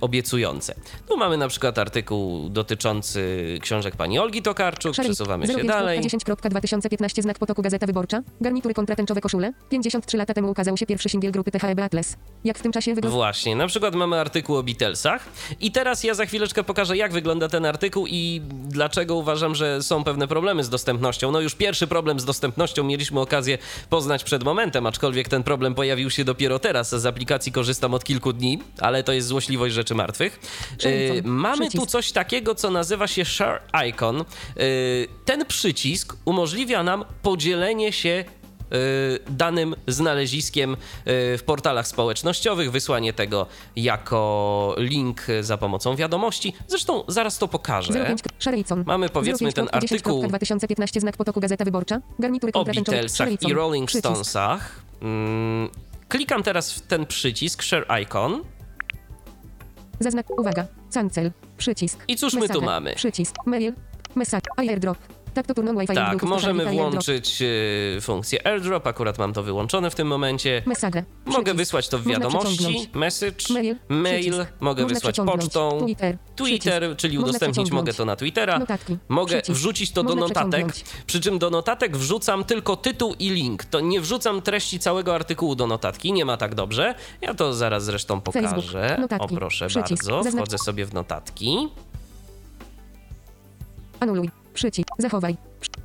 obiecujące. 0.00 0.74
Tu 1.08 1.16
mamy 1.16 1.36
na 1.36 1.48
przykład 1.48 1.78
artykuł 1.78 2.48
dotyczący 2.48 3.58
książek 3.62 3.96
pani 3.96 4.18
Olgi 4.18 4.42
Tokarczuk. 4.42 4.94
Szaric. 4.94 5.08
Przesuwamy 5.08 5.46
się 5.46 5.64
dalej. 5.64 6.00
05.10.2015 6.00 7.22
znak 7.22 7.38
potoku 7.38 7.62
Gazeta 7.62 7.86
Wyborcza. 7.86 8.22
Garnitury 8.40 8.74
kontratęczowe 8.74 9.20
koszule. 9.20 9.52
53 9.70 10.16
lata 10.16 10.34
temu 10.34 10.50
ukazał 10.50 10.76
się 10.76 10.86
pierwszy 10.86 11.08
singiel 11.08 11.32
grupy 11.32 11.50
THB 11.50 11.78
Atlas. 11.82 12.16
Jak 12.44 12.58
w 12.58 12.62
tym 12.62 12.72
czasie 12.72 12.94
wygląda... 12.94 13.16
Właśnie, 13.16 13.56
na 13.56 13.66
przykład 13.66 13.94
mamy 13.94 14.20
artykuł 14.20 14.56
o 14.56 14.62
Beatlesach. 14.62 15.28
I 15.60 15.72
teraz 15.72 16.04
ja 16.04 16.14
za 16.14 16.26
chwileczkę 16.26 16.64
pokażę, 16.64 16.96
jak 16.96 17.12
wygląda 17.12 17.48
ten 17.48 17.66
artykuł 17.66 18.06
i 18.06 18.42
dlaczego 18.64 19.14
uważam, 19.14 19.54
że 19.54 19.82
są 19.82 20.04
pewne 20.04 20.28
problemy 20.28 20.64
z 20.64 20.68
dostępnością. 20.68 21.32
No 21.32 21.40
już 21.40 21.54
pierwszy 21.54 21.86
problem 21.86 22.20
z 22.20 22.24
dostępnością 22.24 22.84
mieliśmy 22.84 23.20
okazję 23.20 23.58
poznać 23.90 24.24
przed 24.24 24.44
momentem, 24.44 24.86
aczkolwiek 24.86 25.28
ten 25.28 25.42
problem 25.42 25.74
pojawił 25.74 26.10
się 26.10 26.24
dopiero 26.24 26.58
teraz. 26.58 26.90
Z 26.90 27.06
aplikacji 27.06 27.52
korzystam 27.52 27.94
od 27.94 28.04
kilku 28.04 28.32
dni, 28.32 28.58
ale 28.80 29.02
to 29.02 29.12
jest 29.12 29.28
złośliwość 29.28 29.74
rzeczy 29.74 29.94
martwych. 29.94 30.40
Yy, 30.84 31.22
mamy 31.24 31.64
tu 31.64 31.70
Przycisk. 31.70 31.90
coś 31.90 32.12
takiego, 32.12 32.54
co 32.54 32.70
nazywa 32.70 33.06
się 33.06 33.24
Share 33.24 33.60
Icon. 33.88 34.16
Yy, 34.16 34.64
ten 35.24 35.46
przycisk 35.46 36.16
umożliwia 36.24 36.82
nam 36.82 37.04
podzielenie 37.22 37.92
się 37.92 38.24
danym 39.30 39.74
znaleziskiem 39.86 40.72
y, 40.72 40.76
w 41.38 41.42
portalach 41.46 41.86
społecznościowych, 41.86 42.70
wysłanie 42.70 43.12
tego 43.12 43.46
jako 43.76 44.74
link 44.78 45.26
za 45.40 45.56
pomocą 45.58 45.96
wiadomości. 45.96 46.52
Zresztą 46.68 47.04
zaraz 47.08 47.38
to 47.38 47.48
pokażę. 47.48 47.92
05 47.92 48.20
Szerycon. 48.38 48.84
Mamy, 48.86 49.08
powiedzmy, 49.08 49.52
ten 49.52 49.68
artykuł 49.72 50.26
2015 50.28 51.00
znak 51.00 51.16
potoku 51.16 51.40
Gazeta 51.40 51.64
Wyborcza. 51.64 52.00
Garnitury 52.18 52.52
o. 52.52 52.64
Beatlesach 52.64 53.42
i. 53.42 53.52
Rolling. 53.54 53.90
Stonesach. 53.90 54.82
Mm, 55.02 55.70
klikam 56.08 56.42
teraz 56.42 56.72
w 56.72 56.80
ten 56.80 57.06
przycisk 57.06 57.62
Share 57.62 57.86
Icon 58.02 58.42
Zaznak. 60.00 60.40
Uwaga. 60.40 60.66
Cancel. 60.94 61.32
Przycisk. 61.58 62.04
I 62.08 62.16
cóż 62.16 62.34
my 62.34 62.48
tu 62.48 62.62
mamy? 62.62 62.94
Przycisk. 62.94 63.34
Mail. 63.46 63.72
Message. 64.14 64.46
Airdrop. 64.56 64.98
Tak 65.34 65.46
to 65.46 65.54
Wi-Fi. 65.54 65.94
Tak, 65.94 66.22
możemy 66.22 66.58
Total 66.58 66.72
Airdrop. 66.74 66.92
włączyć 66.92 67.42
y, 67.42 68.00
funkcję 68.00 68.46
AirDrop, 68.46 68.86
akurat 68.86 69.18
mam 69.18 69.32
to 69.32 69.42
wyłączone 69.42 69.90
w 69.90 69.94
tym 69.94 70.08
momencie. 70.08 70.62
Message. 70.66 71.04
Mogę 71.24 71.54
wysłać 71.54 71.88
to 71.88 71.98
w 71.98 72.06
wiadomości, 72.06 72.90
message, 72.94 73.54
Mail. 73.54 73.76
mail, 73.88 74.46
mogę 74.60 74.82
Można 74.82 74.94
wysłać 74.94 75.16
pocztą, 75.16 75.78
Twitter. 75.84 76.18
Twitter, 76.36 76.96
czyli 76.96 77.18
Można 77.18 77.28
udostępnić 77.28 77.70
mogę 77.70 77.92
to 77.92 78.04
na 78.04 78.16
Twittera. 78.16 78.58
Notatki. 78.58 78.98
Mogę 79.08 79.36
Przycisk. 79.36 79.58
wrzucić 79.58 79.90
to 79.92 80.02
do 80.02 80.14
notatek, 80.14 80.66
przy 81.06 81.20
czym 81.20 81.38
do 81.38 81.50
notatek 81.50 81.96
wrzucam 81.96 82.44
tylko 82.44 82.76
tytuł 82.76 83.14
i 83.18 83.30
link. 83.30 83.64
To 83.64 83.80
nie 83.80 84.00
wrzucam 84.00 84.42
treści 84.42 84.78
całego 84.78 85.14
artykułu 85.14 85.54
do 85.54 85.66
notatki, 85.66 86.12
nie 86.12 86.24
ma 86.24 86.36
tak 86.36 86.54
dobrze. 86.54 86.94
Ja 87.20 87.34
to 87.34 87.54
zaraz 87.54 87.84
zresztą 87.84 88.20
pokażę. 88.20 89.08
O 89.18 89.28
proszę 89.28 89.66
Przycisk. 89.66 90.10
bardzo, 90.10 90.30
wchodzę 90.30 90.58
sobie 90.58 90.84
w 90.86 90.94
notatki. 90.94 91.68
Anuluj. 94.00 94.30
Przycisk. 94.54 94.88
Zachowaj. 94.98 95.36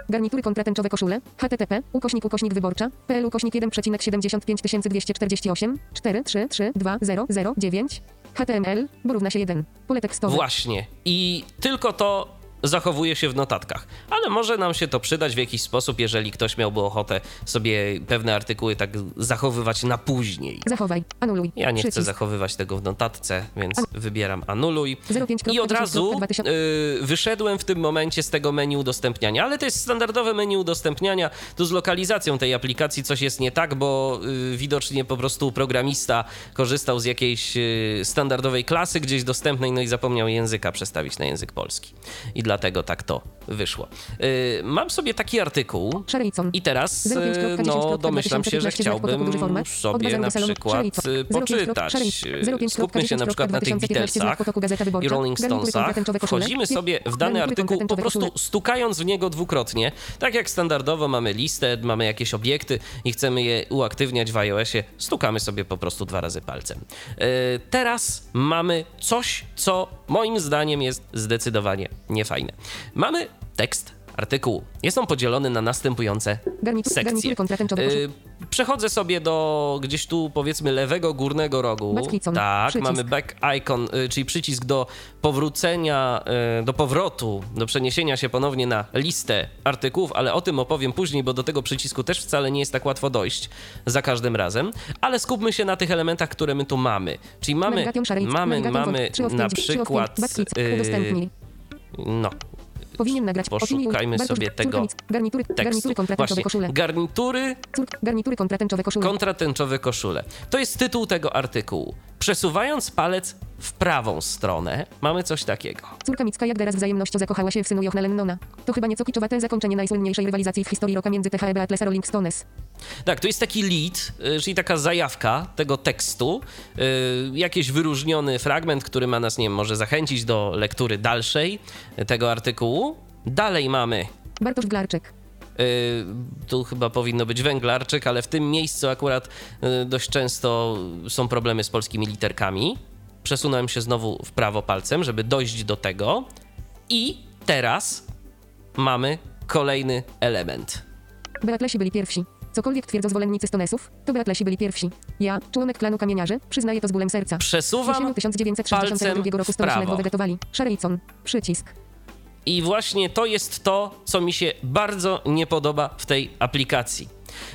Garnitury 0.09 0.43
kontratęczowe 0.43 0.89
koszule. 0.89 1.21
HTTP. 1.37 1.81
Ukośnik 1.93 2.25
ukośnik 2.25 2.53
wyborcza. 2.53 2.89
PL 3.07 3.25
ukośnik 3.25 3.55
1,75248 3.55 5.75
4 5.93 6.23
3 6.23 6.47
3 6.49 6.71
2 6.75 6.97
0 7.01 7.25
0 7.29 7.53
9 7.57 8.01
HTML. 8.33 8.87
Równa 9.09 9.29
się 9.29 9.39
1. 9.39 9.63
Pole 9.87 10.01
tekstowe. 10.01 10.35
Właśnie. 10.35 10.87
I 11.05 11.43
tylko 11.59 11.93
to 11.93 12.34
zachowuje 12.67 13.15
się 13.15 13.29
w 13.29 13.35
notatkach. 13.35 13.87
Ale 14.09 14.29
może 14.29 14.57
nam 14.57 14.73
się 14.73 14.87
to 14.87 14.99
przydać 14.99 15.35
w 15.35 15.37
jakiś 15.37 15.61
sposób, 15.61 15.99
jeżeli 15.99 16.31
ktoś 16.31 16.57
miałby 16.57 16.81
ochotę 16.81 17.21
sobie 17.45 17.99
pewne 18.07 18.35
artykuły 18.35 18.75
tak 18.75 18.89
zachowywać 19.17 19.83
na 19.83 19.97
później. 19.97 20.61
Zachowaj. 20.67 21.03
Anuluj. 21.19 21.51
Ja 21.55 21.71
nie 21.71 21.83
chcę 21.83 22.03
zachowywać 22.03 22.55
tego 22.55 22.77
w 22.77 22.83
notatce, 22.83 23.45
więc 23.57 23.81
wybieram 23.91 24.43
anuluj. 24.47 24.97
05. 25.27 25.41
I 25.51 25.59
od 25.59 25.71
razu 25.71 26.13
2000. 26.17 26.51
y, 26.51 26.99
wyszedłem 27.01 27.59
w 27.59 27.63
tym 27.63 27.79
momencie 27.79 28.23
z 28.23 28.29
tego 28.29 28.51
menu 28.51 28.77
udostępniania, 28.77 29.43
ale 29.43 29.57
to 29.57 29.65
jest 29.65 29.81
standardowe 29.81 30.33
menu 30.33 30.57
udostępniania. 30.57 31.29
Tu 31.55 31.65
z 31.65 31.71
lokalizacją 31.71 32.37
tej 32.37 32.53
aplikacji 32.53 33.03
coś 33.03 33.21
jest 33.21 33.39
nie 33.39 33.51
tak, 33.51 33.75
bo 33.75 34.19
y, 34.53 34.57
widocznie 34.57 35.05
po 35.05 35.17
prostu 35.17 35.51
programista 35.51 36.23
korzystał 36.53 36.99
z 36.99 37.05
jakiejś 37.05 37.57
y, 37.57 38.01
standardowej 38.03 38.65
klasy 38.65 38.99
gdzieś 38.99 39.23
dostępnej, 39.23 39.71
no 39.71 39.81
i 39.81 39.87
zapomniał 39.87 40.27
języka 40.27 40.71
przestawić 40.71 41.19
na 41.19 41.25
język 41.25 41.51
polski. 41.51 41.93
I 42.35 42.43
dlatego 42.55 42.83
tak 42.83 43.03
to 43.03 43.21
wyszło. 43.47 43.87
Y, 44.23 44.61
mam 44.63 44.89
sobie 44.89 45.13
taki 45.13 45.39
artykuł. 45.39 46.03
I 46.53 46.61
teraz, 46.61 47.07
05. 47.07 47.59
y, 47.59 47.63
no, 47.65 47.97
domyślam 47.97 48.43
się, 48.43 48.61
że 48.61 48.69
2015 48.69 48.83
znak 48.83 49.01
potoku, 49.01 49.63
chciałbym 49.65 50.11
sobie 50.11 50.17
na 50.17 50.29
przykład 50.29 50.73
Szerycon. 50.73 51.13
05. 51.13 51.27
poczytać. 51.31 51.91
Szerycon. 51.91 52.57
05. 52.59 52.73
Skupmy 52.73 53.07
się 53.07 53.15
na 53.15 53.25
przykład 53.25 53.51
na 53.51 53.59
tych 53.59 53.77
2015 53.77 54.19
znak 54.19 54.37
Beatlesach 54.59 55.03
i. 55.03 55.07
Rolling 55.09 55.39
Stonesach. 55.39 55.95
Wchodzimy 56.25 56.67
sobie 56.67 56.99
w 57.05 57.17
dany 57.17 57.43
artykuł 57.43 57.87
po 57.87 57.97
prostu 57.97 58.31
stukając 58.37 58.99
w 58.99 59.05
niego 59.05 59.29
dwukrotnie. 59.29 59.91
Tak 60.19 60.33
jak 60.33 60.49
standardowo 60.49 61.07
mamy 61.07 61.33
listę, 61.33 61.77
mamy 61.83 62.05
jakieś 62.05 62.33
obiekty 62.33 62.79
i 63.05 63.11
chcemy 63.11 63.43
je 63.43 63.65
uaktywniać 63.69 64.31
w 64.31 64.37
iOSie, 64.37 64.83
stukamy 64.97 65.39
sobie 65.39 65.65
po 65.65 65.77
prostu 65.77 66.05
dwa 66.05 66.21
razy 66.21 66.41
palcem. 66.41 66.79
Y, 66.79 67.59
Teraz 67.69 68.29
mamy 68.33 68.85
coś, 68.99 69.45
co 69.55 69.87
moim 70.07 70.39
zdaniem 70.39 70.81
jest 70.81 71.03
zdecydowanie 71.13 71.89
niefajne. 72.09 72.44
Mamy 72.95 73.27
tekst 73.55 73.95
artykułu. 74.17 74.63
Jest 74.83 74.97
on 74.97 75.07
podzielony 75.07 75.49
na 75.49 75.61
następujące 75.61 76.39
sekcje. 76.85 77.35
garnitury. 77.35 77.83
Y, 77.83 78.09
Przechodzę 78.49 78.89
sobie 78.89 79.21
do 79.21 79.79
gdzieś 79.83 80.07
tu 80.07 80.31
powiedzmy 80.33 80.71
lewego 80.71 81.13
górnego 81.13 81.61
rogu. 81.61 81.95
Tak, 82.33 82.69
Przycisk. 82.69 82.91
mamy 82.91 83.03
back 83.03 83.35
icon, 83.57 83.87
y, 84.05 84.09
czyli 84.09 84.25
przycisk 84.25 84.65
do 84.65 84.87
powrócenia, 85.21 86.23
y, 86.61 86.63
do 86.63 86.73
powrotu, 86.73 87.43
do 87.55 87.65
przeniesienia 87.65 88.17
się 88.17 88.29
ponownie 88.29 88.67
na 88.67 88.85
listę 88.93 89.47
artykułów, 89.63 90.11
ale 90.13 90.33
o 90.33 90.41
tym 90.41 90.59
opowiem 90.59 90.93
później, 90.93 91.23
bo 91.23 91.33
do 91.33 91.43
tego 91.43 91.63
przycisku 91.63 92.03
też 92.03 92.21
wcale 92.21 92.51
nie 92.51 92.59
jest 92.59 92.71
tak 92.71 92.85
łatwo 92.85 93.09
dojść 93.09 93.49
za 93.85 94.01
każdym 94.01 94.35
razem. 94.35 94.71
Ale 95.01 95.19
skupmy 95.19 95.53
się 95.53 95.65
na 95.65 95.75
tych 95.75 95.91
elementach, 95.91 96.29
które 96.29 96.55
my 96.55 96.65
tu 96.65 96.77
mamy. 96.77 97.17
Czyli 97.41 97.55
mamy, 97.55 97.91
mamy, 98.27 98.61
mamy 98.71 99.11
na 99.31 99.49
przykład. 99.49 100.19
No, 101.97 102.29
Powinien 102.97 103.25
nagrać. 103.25 103.49
Poszukajmy 103.49 104.19
sobie 104.19 104.51
tego. 104.51 104.87
Garnitury, 105.09 105.43
garnitury 105.57 105.95
kontratęczowe 105.95 106.41
koszule. 106.41 106.69
garnitury 106.73 107.55
garnitury 108.03 108.35
kontratęczowe 108.35 108.83
koszule. 108.83 109.05
kontratęczowe 109.05 109.79
koszule. 109.79 110.23
To 110.49 110.59
jest 110.59 110.77
tytuł 110.77 111.05
tego 111.05 111.35
artykułu. 111.35 111.95
Przesuwając 112.19 112.91
palec 112.91 113.35
w 113.59 113.73
prawą 113.73 114.21
stronę, 114.21 114.85
mamy 115.01 115.23
coś 115.23 115.43
takiego. 115.43 115.87
Córka 116.05 116.23
Micka 116.23 116.45
jak 116.45 116.57
teraz 116.57 116.75
wzajemnością 116.75 117.19
zakochała 117.19 117.51
się 117.51 117.63
w 117.63 117.67
synu 117.67 117.83
Jochna 117.83 118.01
Lennona. 118.01 118.37
To 118.65 118.73
chyba 118.73 118.87
nieco 118.87 119.05
kiczowate 119.05 119.41
zakończenie 119.41 119.75
najsłynniejszej 119.75 120.25
rywalizacji 120.25 120.63
w 120.63 120.69
historii 120.69 120.95
roka 120.95 121.09
między 121.09 121.29
THE 121.29 121.53
Beatles 121.53 121.81
a 121.81 121.85
Rolling 121.85 122.07
Stones. 122.07 122.45
Tak, 123.05 123.19
to 123.19 123.27
jest 123.27 123.39
taki 123.39 123.63
lead, 123.63 124.11
y, 124.37 124.41
czyli 124.41 124.55
taka 124.55 124.77
zajawka 124.77 125.47
tego 125.55 125.77
tekstu, 125.77 126.41
y, 126.79 126.81
jakiś 127.33 127.71
wyróżniony 127.71 128.39
fragment, 128.39 128.83
który 128.83 129.07
ma 129.07 129.19
nas, 129.19 129.37
nie 129.37 129.45
wiem, 129.45 129.53
może 129.53 129.75
zachęcić 129.75 130.25
do 130.25 130.53
lektury 130.55 130.97
dalszej 130.97 131.59
tego 132.07 132.31
artykułu. 132.31 132.97
Dalej 133.25 133.69
mamy 133.69 134.05
Bartosz 134.41 134.65
Glarczyk. 134.65 135.13
Y, 135.59 136.05
tu 136.47 136.63
chyba 136.63 136.89
powinno 136.89 137.25
być 137.25 137.41
węglarczyk, 137.41 138.07
ale 138.07 138.21
w 138.21 138.27
tym 138.27 138.51
miejscu 138.51 138.89
akurat 138.89 139.29
dość 139.85 140.09
często 140.09 140.77
są 141.09 141.27
problemy 141.27 141.63
z 141.63 141.69
polskimi 141.69 142.07
literkami. 142.07 142.77
Przesunąłem 143.23 143.69
się 143.69 143.81
znowu 143.81 144.23
w 144.25 144.31
prawo 144.31 144.61
palcem, 144.61 145.03
żeby 145.03 145.23
dojść 145.23 145.63
do 145.63 145.75
tego. 145.75 146.25
I 146.89 147.17
teraz 147.45 148.07
mamy 148.77 149.17
kolejny 149.47 150.03
element. 150.19 150.83
Beatlesi 151.43 151.77
byli 151.77 151.91
pierwsi. 151.91 152.23
Cokolwiek 152.55 152.85
twierdzą 152.85 153.09
zwolennicy 153.09 153.47
Stonesów, 153.47 153.91
to 154.05 154.13
Beatlesi 154.13 154.45
byli 154.45 154.57
pierwsi. 154.57 154.89
Ja, 155.19 155.39
członek 155.51 155.77
klanu 155.77 155.97
kamieniarzy, 155.97 156.39
przyznaję 156.49 156.81
to 156.81 156.87
z 156.87 156.91
bólem 156.91 157.09
serca. 157.09 157.37
W 157.37 157.39
Przesuwam 157.39 157.95
jesienią 157.95 158.13
1962 158.13 159.37
roku 159.37 159.51
w 159.51 159.55
Stones 159.55 159.75
ledwo 159.75 159.97
wegetowali. 159.97 160.37
Szerycon. 160.51 160.99
Przycisk. 161.23 161.73
I 162.45 162.61
właśnie 162.61 163.09
to 163.09 163.25
jest 163.25 163.63
to, 163.63 164.01
co 164.05 164.21
mi 164.21 164.33
się 164.33 164.53
bardzo 164.63 165.21
nie 165.25 165.47
podoba 165.47 165.89
w 165.97 166.05
tej 166.05 166.31
aplikacji. 166.39 167.09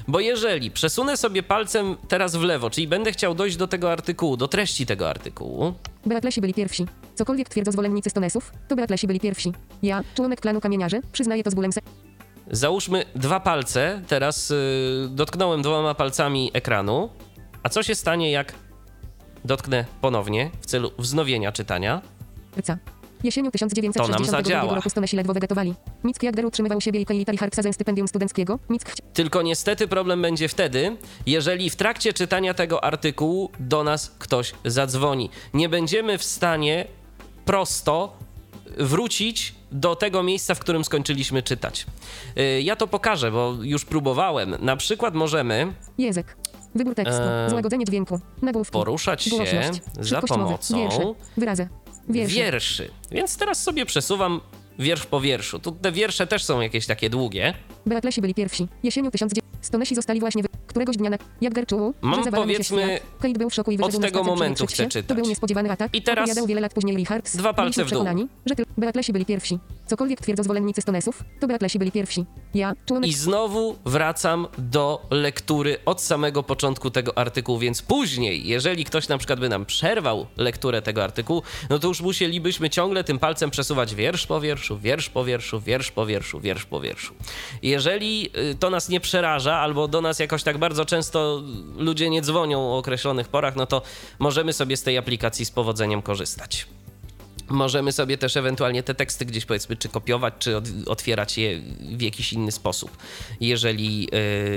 Bo 0.08 0.20
jeżeli 0.20 0.70
przesunę 0.70 1.16
sobie 1.16 1.42
palcem 1.42 1.96
teraz 2.08 2.36
w 2.36 2.42
lewo, 2.42 2.70
czyli 2.70 2.88
będę 2.88 3.12
chciał 3.12 3.34
dojść 3.34 3.56
do 3.56 3.68
tego 3.68 3.92
artykułu, 3.92 4.36
do 4.36 4.48
treści 4.48 4.86
tego 4.86 5.10
artykułu, 5.10 5.74
Beatlesi 6.06 6.40
byli 6.40 6.54
pierwsi. 6.54 6.86
Cokolwiek 7.14 7.48
twierdzą 7.48 7.72
zwolennicy 7.72 8.10
Stonesów, 8.10 8.52
to 8.68 8.76
Beatlesi 8.76 9.06
byli 9.06 9.20
pierwsi. 9.20 9.52
Ja, 9.82 10.04
członek 10.14 10.40
klanu 10.40 10.60
kamieniarzy, 10.60 11.00
przyznaję 11.12 11.44
to 11.44 11.50
z 11.50 11.54
bólem 11.54 11.72
serca. 11.72 12.09
Załóżmy 12.50 13.04
dwa 13.14 13.40
palce, 13.40 14.02
teraz 14.08 14.50
y, 14.50 15.08
dotknąłem 15.10 15.62
dwoma 15.62 15.94
palcami 15.94 16.50
ekranu. 16.54 17.10
A 17.62 17.68
co 17.68 17.82
się 17.82 17.94
stanie, 17.94 18.30
jak 18.30 18.52
dotknę 19.44 19.84
ponownie 20.00 20.50
w 20.60 20.66
celu 20.66 20.90
wznowienia 20.98 21.52
czytania? 21.52 22.02
Jesienią 23.24 23.50
To 23.50 23.58
nam 23.58 23.70
1962 23.70 24.36
zadziała. 24.42 24.74
roku 24.74 24.90
Stonesi 24.90 25.16
ledwo 25.16 25.34
wegetowali. 25.34 25.74
Mick 26.04 26.22
Jagger 26.22 26.46
utrzymywał 26.46 26.80
siebie 26.80 27.00
i 27.00 27.06
Kay 27.06 27.36
Harksa 27.36 27.62
ze 27.62 27.72
stypendium 27.72 28.08
studenckiego. 28.08 28.58
Mick 28.70 28.88
chci- 28.90 29.02
Tylko 29.12 29.42
niestety 29.42 29.88
problem 29.88 30.22
będzie 30.22 30.48
wtedy, 30.48 30.96
jeżeli 31.26 31.70
w 31.70 31.76
trakcie 31.76 32.12
czytania 32.12 32.54
tego 32.54 32.84
artykułu 32.84 33.50
do 33.58 33.84
nas 33.84 34.10
ktoś 34.18 34.52
zadzwoni. 34.64 35.30
Nie 35.54 35.68
będziemy 35.68 36.18
w 36.18 36.24
stanie 36.24 36.86
prosto 37.44 38.16
wrócić 38.78 39.54
do 39.72 39.96
tego 39.96 40.22
miejsca, 40.22 40.54
w 40.54 40.58
którym 40.58 40.84
skończyliśmy 40.84 41.42
czytać. 41.42 41.86
Y, 42.38 42.62
Ja 42.62 42.76
to 42.76 42.86
pokażę, 42.86 43.30
bo 43.30 43.54
już 43.62 43.84
próbowałem. 43.84 44.56
Na 44.60 44.76
przykład 44.76 45.14
możemy 45.14 45.72
Język. 45.98 46.36
Wybór 46.74 46.94
tekstu. 46.94 47.22
Eee, 47.22 47.50
Złagodzenie 47.50 47.84
dźwięku. 47.84 48.20
Nagłówki. 48.42 48.72
poruszać 48.72 49.22
się 49.22 49.30
Głośność. 49.30 49.80
za 50.00 50.04
Szybkość 50.04 50.30
mowy. 50.30 50.44
pomocą 50.44 50.76
Wiersze. 50.76 51.14
Wyrazy. 51.36 51.68
Wierszy. 52.08 52.34
wierszy. 52.34 52.90
Więc 53.10 53.36
teraz 53.36 53.62
sobie 53.62 53.86
przesuwam 53.86 54.40
wiersz 54.78 55.06
po 55.06 55.20
wierszu. 55.20 55.58
Tu 55.58 55.72
te 55.72 55.92
wiersze 55.92 56.26
też 56.26 56.44
są 56.44 56.60
jakieś 56.60 56.86
takie 56.86 57.10
długie. 57.10 57.54
Beatlesi 57.86 58.20
byli 58.20 58.34
pierwsi. 58.34 58.68
Jesienią 58.82 59.10
1900. 59.10 59.50
Stonesi 59.60 59.94
zostali 59.94 60.20
właśnie 60.20 60.42
wy... 60.42 60.48
któregoś 60.66 60.96
dnia 60.96 61.10
na... 61.10 61.18
Jak 61.40 61.54
garczuł, 61.54 61.94
Mam, 62.02 62.24
że 62.24 62.30
powiedzmy. 62.30 63.00
Kate 63.20 63.34
był 63.38 63.50
w 63.50 63.54
szoku 63.54 63.70
i 63.70 63.78
od 63.78 64.00
tego 64.00 64.24
momentu 64.24 64.66
chcę 64.66 64.86
czytać. 64.86 65.06
To 65.06 65.14
był 65.14 65.24
niespodziewany 65.26 65.70
atak. 65.70 65.94
I 65.94 66.02
teraz 66.02 66.24
Opowiadał 66.24 66.46
wiele 66.46 66.60
lat 66.60 66.74
później 66.74 66.96
Richards. 66.96 67.36
dwa 67.36 67.52
palce 67.54 67.72
w 67.72 67.76
dół. 67.76 67.86
przekonani, 67.86 68.28
że 68.46 68.54
ty... 68.54 68.64
Beatlesi 68.78 69.12
byli 69.12 69.24
pierwsi. 69.24 69.58
Cokolwiek 69.86 70.20
twierdzą 70.20 70.42
zwolennicy 70.42 70.80
Stonesów, 70.80 71.24
to 71.40 71.48
Beatlesi 71.48 71.78
byli 71.78 71.92
pierwsi. 71.92 72.24
I 73.04 73.12
znowu 73.12 73.76
wracam 73.84 74.46
do 74.58 75.06
lektury 75.10 75.78
od 75.84 76.00
samego 76.00 76.42
początku 76.42 76.90
tego 76.90 77.18
artykułu, 77.18 77.58
więc 77.58 77.82
później, 77.82 78.46
jeżeli 78.46 78.84
ktoś 78.84 79.08
na 79.08 79.18
przykład 79.18 79.40
by 79.40 79.48
nam 79.48 79.66
przerwał 79.66 80.26
lekturę 80.36 80.82
tego 80.82 81.04
artykułu, 81.04 81.42
no 81.70 81.78
to 81.78 81.88
już 81.88 82.00
musielibyśmy 82.00 82.70
ciągle 82.70 83.04
tym 83.04 83.18
palcem 83.18 83.50
przesuwać 83.50 83.94
wiersz 83.94 84.26
po 84.26 84.40
wierszu, 84.40 84.78
wiersz 84.78 85.08
po 85.08 85.24
wierszu, 85.24 85.60
wiersz 85.60 85.90
po 85.90 86.06
wierszu, 86.06 86.40
wiersz 86.40 86.64
po 86.64 86.80
wierszu. 86.80 87.14
Jeżeli 87.62 88.30
y, 88.38 88.54
to 88.54 88.70
nas 88.70 88.88
nie 88.88 89.00
przeraża, 89.00 89.56
albo 89.56 89.88
do 89.88 90.00
nas 90.00 90.18
jakoś 90.18 90.42
tak 90.42 90.58
bardzo 90.58 90.84
często 90.84 91.42
ludzie 91.76 92.10
nie 92.10 92.22
dzwonią 92.22 92.60
o 92.60 92.78
określonych 92.78 93.28
porach, 93.28 93.56
no 93.56 93.66
to 93.66 93.82
możemy 94.18 94.52
sobie 94.52 94.76
z 94.76 94.82
tej 94.82 94.98
aplikacji 94.98 95.44
z 95.44 95.50
powodzeniem 95.50 96.02
korzystać. 96.02 96.66
Możemy 97.50 97.92
sobie 97.92 98.18
też 98.18 98.36
ewentualnie 98.36 98.82
te 98.82 98.94
teksty 98.94 99.24
gdzieś 99.24 99.44
powiedzmy, 99.44 99.76
czy 99.76 99.88
kopiować, 99.88 100.34
czy 100.38 100.56
otwierać 100.86 101.38
je 101.38 101.60
w 101.80 102.02
jakiś 102.02 102.32
inny 102.32 102.52
sposób, 102.52 102.96
jeżeli 103.40 104.08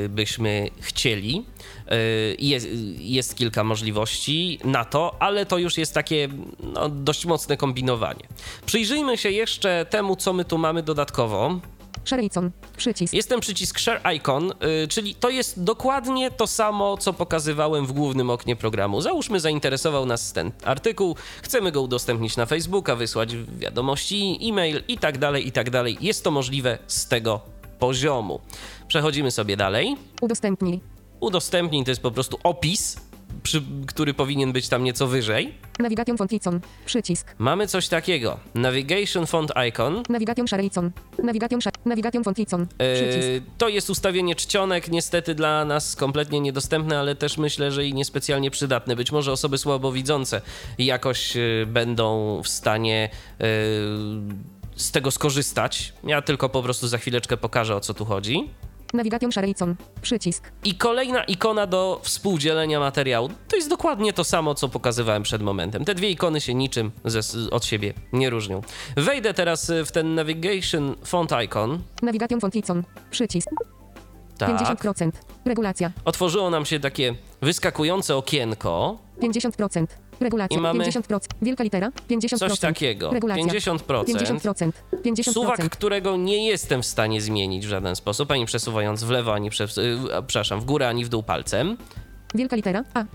y, 0.05 0.09
byśmy 0.09 0.69
chcieli. 0.79 1.45
Y, 1.91 2.35
jest, 2.39 2.67
jest 2.97 3.35
kilka 3.35 3.63
możliwości 3.63 4.59
na 4.63 4.85
to, 4.85 5.15
ale 5.19 5.45
to 5.45 5.57
już 5.57 5.77
jest 5.77 5.93
takie 5.93 6.29
no, 6.59 6.89
dość 6.89 7.25
mocne 7.25 7.57
kombinowanie. 7.57 8.27
Przyjrzyjmy 8.65 9.17
się 9.17 9.29
jeszcze 9.29 9.85
temu, 9.89 10.15
co 10.15 10.33
my 10.33 10.45
tu 10.45 10.57
mamy 10.57 10.83
dodatkowo. 10.83 11.59
Sherryson. 12.05 12.51
Przycisk. 12.77 13.13
Jest 13.13 13.29
ten 13.29 13.39
przycisk 13.39 13.79
Share 13.79 14.01
Icon, 14.15 14.51
y, 14.83 14.87
czyli 14.87 15.15
to 15.15 15.29
jest 15.29 15.63
dokładnie 15.63 16.31
to 16.31 16.47
samo, 16.47 16.97
co 16.97 17.13
pokazywałem 17.13 17.85
w 17.85 17.91
głównym 17.91 18.29
oknie 18.29 18.55
programu. 18.55 19.01
Załóżmy, 19.01 19.39
zainteresował 19.39 20.05
nas 20.05 20.33
ten 20.33 20.51
artykuł, 20.63 21.15
chcemy 21.41 21.71
go 21.71 21.81
udostępnić 21.81 22.37
na 22.37 22.45
Facebooka, 22.45 22.95
wysłać 22.95 23.35
wiadomości, 23.57 24.39
e-mail 24.41 24.83
i 24.87 24.97
tak 24.97 25.17
dalej, 25.17 25.47
i 25.47 25.51
tak 25.51 25.69
dalej. 25.69 25.97
Jest 26.01 26.23
to 26.23 26.31
możliwe 26.31 26.77
z 26.87 27.07
tego 27.07 27.41
poziomu. 27.79 28.39
Przechodzimy 28.87 29.31
sobie 29.31 29.57
dalej. 29.57 29.95
Udostępnij. 30.21 30.79
Udostępnij 31.19 31.83
to 31.83 31.91
jest 31.91 32.01
po 32.01 32.11
prostu 32.11 32.39
opis, 32.43 32.97
przy, 33.43 33.61
który 33.87 34.13
powinien 34.13 34.53
być 34.53 34.69
tam 34.69 34.83
nieco 34.83 35.07
wyżej. 35.07 35.53
Navigation 35.79 36.17
Fonticon. 36.17 36.59
Przycisk. 36.85 37.35
Mamy 37.37 37.67
coś 37.67 37.87
takiego. 37.87 38.39
Navigation 38.55 39.25
Font 39.25 39.51
Icon. 39.69 40.03
Navigation 40.09 40.47
Sherryson. 40.47 40.91
Navigation 41.23 41.61
Sha... 41.61 41.71
Navigation 41.85 42.23
Fonticon. 42.23 42.67
Przycisk. 42.93 43.27
Yy, 43.27 43.41
to 43.57 43.69
jest 43.69 43.89
ustawienie 43.89 44.35
czcionek, 44.35 44.91
niestety 44.91 45.35
dla 45.35 45.65
nas 45.65 45.95
kompletnie 45.95 46.39
niedostępne, 46.39 46.99
ale 46.99 47.15
też 47.15 47.37
myślę, 47.37 47.71
że 47.71 47.85
i 47.85 47.93
niespecjalnie 47.93 48.51
przydatne. 48.51 48.95
Być 48.95 49.11
może 49.11 49.31
osoby 49.31 49.57
słabowidzące 49.57 50.41
jakoś 50.77 51.35
yy, 51.35 51.65
będą 51.67 52.41
w 52.43 52.47
stanie 52.47 53.09
yy, 53.39 53.45
z 54.75 54.91
tego 54.91 55.11
skorzystać. 55.11 55.93
Ja 56.03 56.21
tylko 56.21 56.49
po 56.49 56.63
prostu 56.63 56.87
za 56.87 56.97
chwileczkę 56.97 57.37
pokażę 57.37 57.75
o 57.75 57.79
co 57.79 57.93
tu 57.93 58.05
chodzi. 58.05 58.49
Navigation 58.93 59.31
Sherryson. 59.31 59.75
Przycisk. 60.01 60.51
I 60.63 60.75
kolejna 60.75 61.23
ikona 61.23 61.67
do 61.67 61.99
współdzielenia 62.03 62.79
materiału. 62.79 63.29
To 63.47 63.55
jest 63.55 63.69
dokładnie 63.69 64.13
to 64.13 64.23
samo, 64.23 64.55
co 64.55 64.69
pokazywałem 64.69 65.23
przed 65.23 65.41
momentem. 65.41 65.85
Te 65.85 65.95
dwie 65.95 66.09
ikony 66.09 66.41
się 66.41 66.53
niczym 66.53 66.91
ze, 67.05 67.19
od 67.51 67.65
siebie 67.65 67.93
nie 68.13 68.29
różnią. 68.29 68.61
Wejdę 68.97 69.33
teraz 69.33 69.71
w 69.85 69.91
ten 69.91 70.15
Navigation 70.15 70.95
Font 71.05 71.31
Icon. 71.45 71.79
Navigation 72.01 72.39
Fonticon. 72.39 72.83
Przycisk. 73.11 73.49
Tak. 74.37 74.77
50%. 74.77 75.11
Regulacja. 75.45 75.91
Otworzyło 76.05 76.49
nam 76.49 76.65
się 76.65 76.79
takie 76.79 77.15
wyskakujące 77.41 78.15
okienko. 78.15 78.97
50%. 79.21 79.85
Regulacja. 80.19 80.57
I 80.57 80.61
mamy 80.61 80.83
50%. 80.83 81.19
Wielka 81.41 81.63
litera. 81.63 81.91
50%. 82.09 82.37
Coś 82.37 82.59
takiego. 82.59 83.11
Regulacja. 83.11 83.43
50%. 83.43 83.77
50%. 84.03 84.71
50%. 85.05 85.33
Suwak, 85.33 85.69
którego 85.69 86.17
nie 86.17 86.47
jestem 86.47 86.81
w 86.81 86.85
stanie 86.85 87.21
zmienić 87.21 87.65
w 87.65 87.69
żaden 87.69 87.95
sposób, 87.95 88.31
ani 88.31 88.45
przesuwając 88.45 89.03
w 89.03 89.09
lewo, 89.09 89.33
ani 89.33 89.47
a, 89.47 90.21
przepraszam, 90.21 90.59
w 90.61 90.65
górę, 90.65 90.87
ani 90.87 91.05
w 91.05 91.09
dół 91.09 91.23
palcem. 91.23 91.77
Wielka 92.35 92.55
litera. 92.55 92.83
A. 92.93 93.05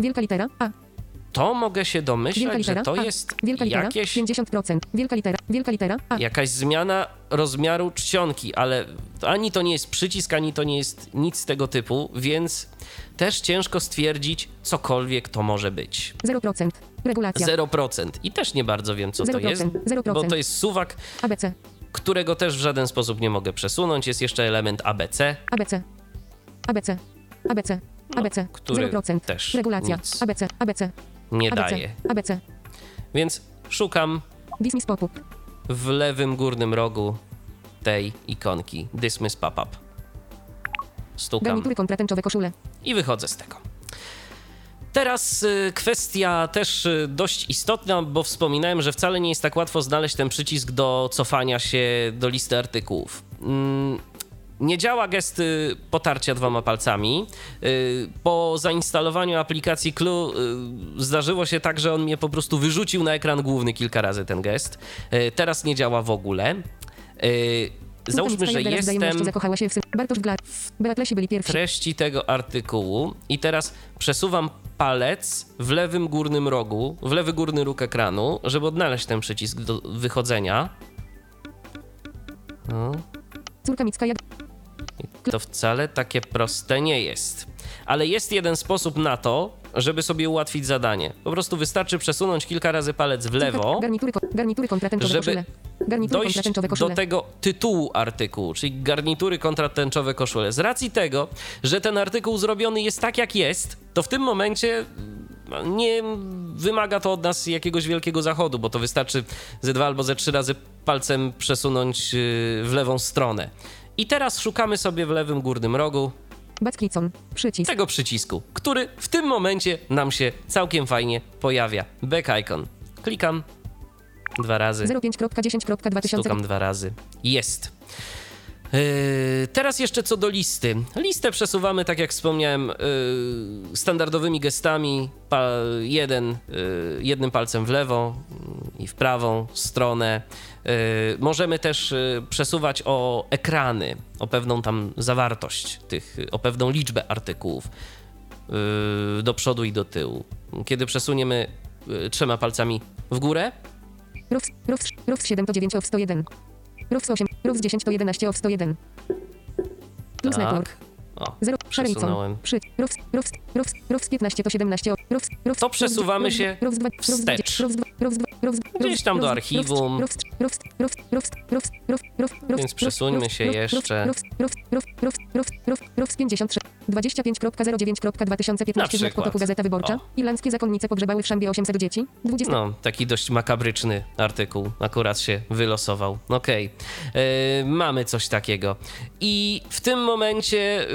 Wielka 0.00 0.20
litera. 0.20 0.46
A. 0.58 0.87
To 1.32 1.54
mogę 1.54 1.84
się 1.84 2.02
domyślać, 2.02 2.58
litera. 2.58 2.80
że 2.80 2.82
to 2.84 3.00
A. 3.00 3.04
jest 3.04 3.34
Wielka 3.42 3.64
litera. 3.64 3.82
jakieś, 3.84 4.16
50%. 4.16 4.78
Wielka 4.94 5.16
litera. 5.16 5.38
Wielka 5.50 5.70
litera. 5.72 5.96
A. 6.08 6.18
jakaś 6.18 6.48
zmiana 6.48 7.06
rozmiaru 7.30 7.90
czcionki, 7.90 8.54
ale 8.54 8.84
ani 9.22 9.52
to 9.52 9.62
nie 9.62 9.72
jest 9.72 9.90
przycisk, 9.90 10.32
ani 10.32 10.52
to 10.52 10.64
nie 10.64 10.76
jest 10.76 11.14
nic 11.14 11.36
z 11.36 11.44
tego 11.44 11.68
typu, 11.68 12.10
więc 12.14 12.68
też 13.16 13.40
ciężko 13.40 13.80
stwierdzić, 13.80 14.48
cokolwiek 14.62 15.28
to 15.28 15.42
może 15.42 15.70
być. 15.70 16.14
0%. 16.24 16.68
Regulacja. 17.04 17.46
0%. 17.46 18.10
I 18.22 18.32
też 18.32 18.54
nie 18.54 18.64
bardzo 18.64 18.96
wiem, 18.96 19.12
co 19.12 19.24
to 19.24 19.32
0%, 19.32 19.48
jest, 19.48 19.62
0%. 19.62 20.14
bo 20.14 20.24
to 20.24 20.36
jest 20.36 20.56
suwak, 20.56 20.96
ABC. 21.22 21.52
którego 21.92 22.36
też 22.36 22.56
w 22.56 22.60
żaden 22.60 22.86
sposób 22.86 23.20
nie 23.20 23.30
mogę 23.30 23.52
przesunąć. 23.52 24.06
Jest 24.06 24.22
jeszcze 24.22 24.42
element 24.48 24.82
ABC, 24.84 25.36
ABC. 25.50 25.82
ABC. 26.66 26.96
ABC. 27.48 27.80
ABC. 28.16 28.42
No, 28.42 28.48
który 28.52 28.88
0%. 28.88 29.20
też 29.20 29.54
Regulacja. 29.54 29.96
nic 29.96 30.22
ABC. 30.22 30.48
ABC. 30.58 30.90
Nie 31.32 31.52
ABC. 31.52 31.70
daje. 31.70 31.90
ABC. 32.08 32.40
Więc 33.14 33.40
szukam 33.68 34.20
Dismiss 34.60 34.86
pop-up. 34.86 35.20
w 35.68 35.86
lewym 35.86 36.36
górnym 36.36 36.74
rogu 36.74 37.16
tej 37.82 38.12
ikonki 38.26 38.88
Dismiss 38.94 39.36
Pop-up. 39.36 39.68
Stukam 41.16 41.44
Garnitury 41.46 41.74
kontratęczowe 41.74 42.22
koszule. 42.22 42.52
i 42.84 42.94
wychodzę 42.94 43.28
z 43.28 43.36
tego. 43.36 43.56
Teraz 44.92 45.42
y, 45.42 45.72
kwestia 45.74 46.48
też 46.52 46.86
y, 46.86 47.06
dość 47.08 47.50
istotna, 47.50 48.02
bo 48.02 48.22
wspominałem, 48.22 48.82
że 48.82 48.92
wcale 48.92 49.20
nie 49.20 49.28
jest 49.28 49.42
tak 49.42 49.56
łatwo 49.56 49.82
znaleźć 49.82 50.16
ten 50.16 50.28
przycisk 50.28 50.70
do 50.70 51.10
cofania 51.12 51.58
się 51.58 52.12
do 52.14 52.28
listy 52.28 52.58
artykułów. 52.58 53.22
Nie 54.60 54.78
działa 54.78 55.08
gest 55.08 55.42
potarcia 55.90 56.34
dwoma 56.34 56.62
palcami. 56.62 57.26
Y, 57.62 58.08
Po 58.22 58.54
zainstalowaniu 58.58 59.38
aplikacji 59.38 59.92
Clue 59.92 60.32
y, 60.98 61.02
zdarzyło 61.02 61.46
się 61.46 61.60
tak, 61.60 61.80
że 61.80 61.94
on 61.94 62.02
mnie 62.02 62.16
po 62.16 62.28
prostu 62.28 62.58
wyrzucił 62.58 63.04
na 63.04 63.14
ekran 63.14 63.42
główny 63.42 63.72
kilka 63.72 64.02
razy 64.02 64.24
ten 64.24 64.42
gest. 64.42 64.78
Y, 65.12 65.32
Teraz 65.32 65.64
nie 65.64 65.74
działa 65.74 66.02
w 66.02 66.10
ogóle. 66.10 66.54
Załóżmy, 68.08 68.46
że 68.46 68.62
jestem 68.62 69.00
w 71.42 71.46
treści 71.46 71.94
tego 71.94 72.30
artykułu 72.30 73.14
i 73.28 73.38
teraz 73.38 73.74
przesuwam 73.98 74.50
palec 74.78 75.46
w 75.58 75.70
lewym 75.70 76.08
górnym 76.08 76.48
rogu, 76.48 76.96
w 77.02 77.12
lewy 77.12 77.32
górny 77.32 77.64
róg 77.64 77.82
ekranu, 77.82 78.40
żeby 78.44 78.66
odnaleźć 78.66 79.06
ten 79.06 79.20
przycisk 79.20 79.60
do 79.60 79.80
wychodzenia. 79.80 80.68
No, 82.68 82.92
Córka 83.66 83.84
Micka 83.84 84.06
jak... 84.06 84.27
to 85.30 85.38
wcale 85.38 85.88
takie 85.88 86.20
proste 86.20 86.80
nie 86.80 87.02
jest. 87.02 87.46
Ale 87.86 88.06
jest 88.06 88.32
jeden 88.32 88.56
sposób 88.56 88.96
na 88.96 89.16
to, 89.16 89.58
żeby 89.74 90.02
sobie 90.02 90.28
ułatwić 90.28 90.66
zadanie. 90.66 91.12
Po 91.24 91.30
prostu 91.30 91.56
wystarczy 91.56 91.98
przesunąć 91.98 92.46
kilka 92.46 92.72
razy 92.72 92.94
palec 92.94 93.26
w 93.26 93.34
lewo, 93.34 93.80
żeby 95.00 95.44
dojść 96.08 96.40
do 96.78 96.88
tego 96.88 97.24
tytułu 97.40 97.90
artykułu, 97.94 98.54
czyli 98.54 98.82
garnitury 98.82 99.38
kontratęczowe 99.38 100.14
koszule. 100.14 100.52
Z 100.52 100.58
racji 100.58 100.90
tego, 100.90 101.28
że 101.62 101.80
ten 101.80 101.98
artykuł 101.98 102.38
zrobiony 102.38 102.82
jest 102.82 103.00
tak, 103.00 103.18
jak 103.18 103.34
jest, 103.34 103.76
to 103.94 104.02
w 104.02 104.08
tym 104.08 104.22
momencie 104.22 104.84
mm, 105.48 105.76
nie 105.76 106.02
wymaga 106.54 107.00
to 107.00 107.12
od 107.12 107.22
nas 107.22 107.46
jakiegoś 107.46 107.86
wielkiego 107.86 108.22
zachodu, 108.22 108.58
bo 108.58 108.70
to 108.70 108.78
wystarczy 108.78 109.24
ze 109.60 109.72
dwa 109.72 109.86
albo 109.86 110.02
ze 110.02 110.16
trzy 110.16 110.30
razy 110.30 110.54
palcem 110.84 111.32
przesunąć 111.38 112.12
yy, 112.12 112.20
w 112.64 112.70
lewą 112.72 112.98
stronę. 112.98 113.50
I 113.98 114.06
teraz 114.06 114.40
szukamy 114.40 114.76
sobie 114.76 115.06
w 115.06 115.10
lewym 115.10 115.40
górnym 115.40 115.76
rogu 115.76 116.12
Backlicon. 116.60 117.10
Przycisk. 117.34 117.70
tego 117.70 117.86
przycisku, 117.86 118.42
który 118.54 118.88
w 118.96 119.08
tym 119.08 119.26
momencie 119.26 119.78
nam 119.90 120.12
się 120.12 120.32
całkiem 120.46 120.86
fajnie 120.86 121.20
pojawia. 121.40 121.84
Back 122.02 122.28
icon. 122.40 122.66
Klikam 123.02 123.42
dwa 124.42 124.58
razy. 124.58 124.84
05.10.2000. 124.84 126.20
Stukam 126.20 126.42
dwa 126.42 126.58
razy. 126.58 126.92
Jest. 127.24 127.72
Yy, 128.72 129.48
teraz 129.52 129.78
jeszcze 129.78 130.02
co 130.02 130.16
do 130.16 130.28
listy. 130.28 130.76
Listę 130.96 131.30
przesuwamy, 131.30 131.84
tak 131.84 131.98
jak 131.98 132.10
wspomniałem, 132.10 132.68
yy, 133.70 133.76
standardowymi 133.76 134.40
gestami. 134.40 135.10
Jeden, 135.80 136.36
yy, 136.48 136.98
jednym 137.00 137.30
palcem 137.30 137.64
w 137.64 137.70
lewo 137.70 138.16
i 138.78 138.86
w 138.86 138.94
prawą 138.94 139.46
stronę. 139.52 140.22
Możemy 141.18 141.58
też 141.58 141.94
przesuwać 142.30 142.82
o 142.84 143.26
ekrany, 143.30 143.96
o 144.18 144.26
pewną 144.26 144.62
tam 144.62 144.92
zawartość 144.96 145.80
tych, 145.88 146.16
o 146.30 146.38
pewną 146.38 146.70
liczbę 146.70 147.10
artykułów 147.10 147.68
do 149.22 149.34
przodu 149.34 149.64
i 149.64 149.72
do 149.72 149.84
tyłu. 149.84 150.24
Kiedy 150.64 150.86
przesuniemy 150.86 151.46
trzema 152.10 152.38
palcami 152.38 152.80
w 153.10 153.18
górę? 153.18 153.52
Ruf 155.06 155.26
7 155.26 155.46
to 155.46 155.52
9 155.52 155.74
of 155.74 155.86
101. 155.86 156.24
Ruf 156.90 157.04
8, 157.08 157.26
ruf 157.44 157.60
10 157.60 157.78
to 157.80 157.90
11 157.90 158.08
of 158.28 158.36
101. 158.42 158.76
Plus 160.22 160.36
network. 160.36 160.87
O, 161.18 161.36
0, 161.40 161.58
przesunąłem. 161.68 162.36
Przy, 162.42 162.60
ruf, 162.78 162.90
ruf, 163.12 163.24
ruf, 163.54 163.66
ruf 163.90 164.08
15 164.08 164.42
to 164.42 164.50
17 164.50 164.92
of, 164.92 164.98
ruf, 165.10 165.22
ruf, 165.44 165.58
To 165.58 165.70
przesuwamy 165.70 166.32
się 166.32 166.56
wstecz. 167.00 167.62
Gdzieś 168.80 169.02
tam 169.02 169.20
do 169.20 169.30
archiwum. 169.30 170.04
Więc 172.58 172.74
przesuńmy 172.74 173.30
się 173.30 173.44
jeszcze. 173.44 174.06
Ruf, 174.06 174.16
ruf, 174.38 174.52
ruf, 174.72 174.84
ruf, 175.02 175.14
ruf, 175.34 175.46
ruf, 175.66 175.80
ruf 175.96 176.16
53. 176.16 176.60
25.09.2015 176.90 178.48
Na 178.48 178.56
znak 178.72 178.88
przykład. 178.88 179.14
potoku 179.14 179.38
Gazeta 179.38 179.62
Wyborcza. 179.62 179.94
O. 179.94 180.00
Irlandzkie 180.16 180.50
zakonnice 180.50 180.88
pogrzebały 180.88 181.22
w 181.22 181.26
szambie 181.26 181.50
800 181.50 181.76
dzieci. 181.76 182.06
20. 182.24 182.52
No, 182.52 182.74
taki 182.82 183.06
dość 183.06 183.30
makabryczny 183.30 184.04
artykuł 184.16 184.70
akurat 184.80 185.20
się 185.20 185.40
wylosował. 185.50 186.18
Okej, 186.28 186.70
E, 187.14 187.64
mamy 187.64 188.04
coś 188.04 188.28
takiego. 188.28 188.76
I 189.20 189.62
w 189.70 189.80
tym 189.80 189.98
momencie 190.04 190.90
y, 190.90 190.94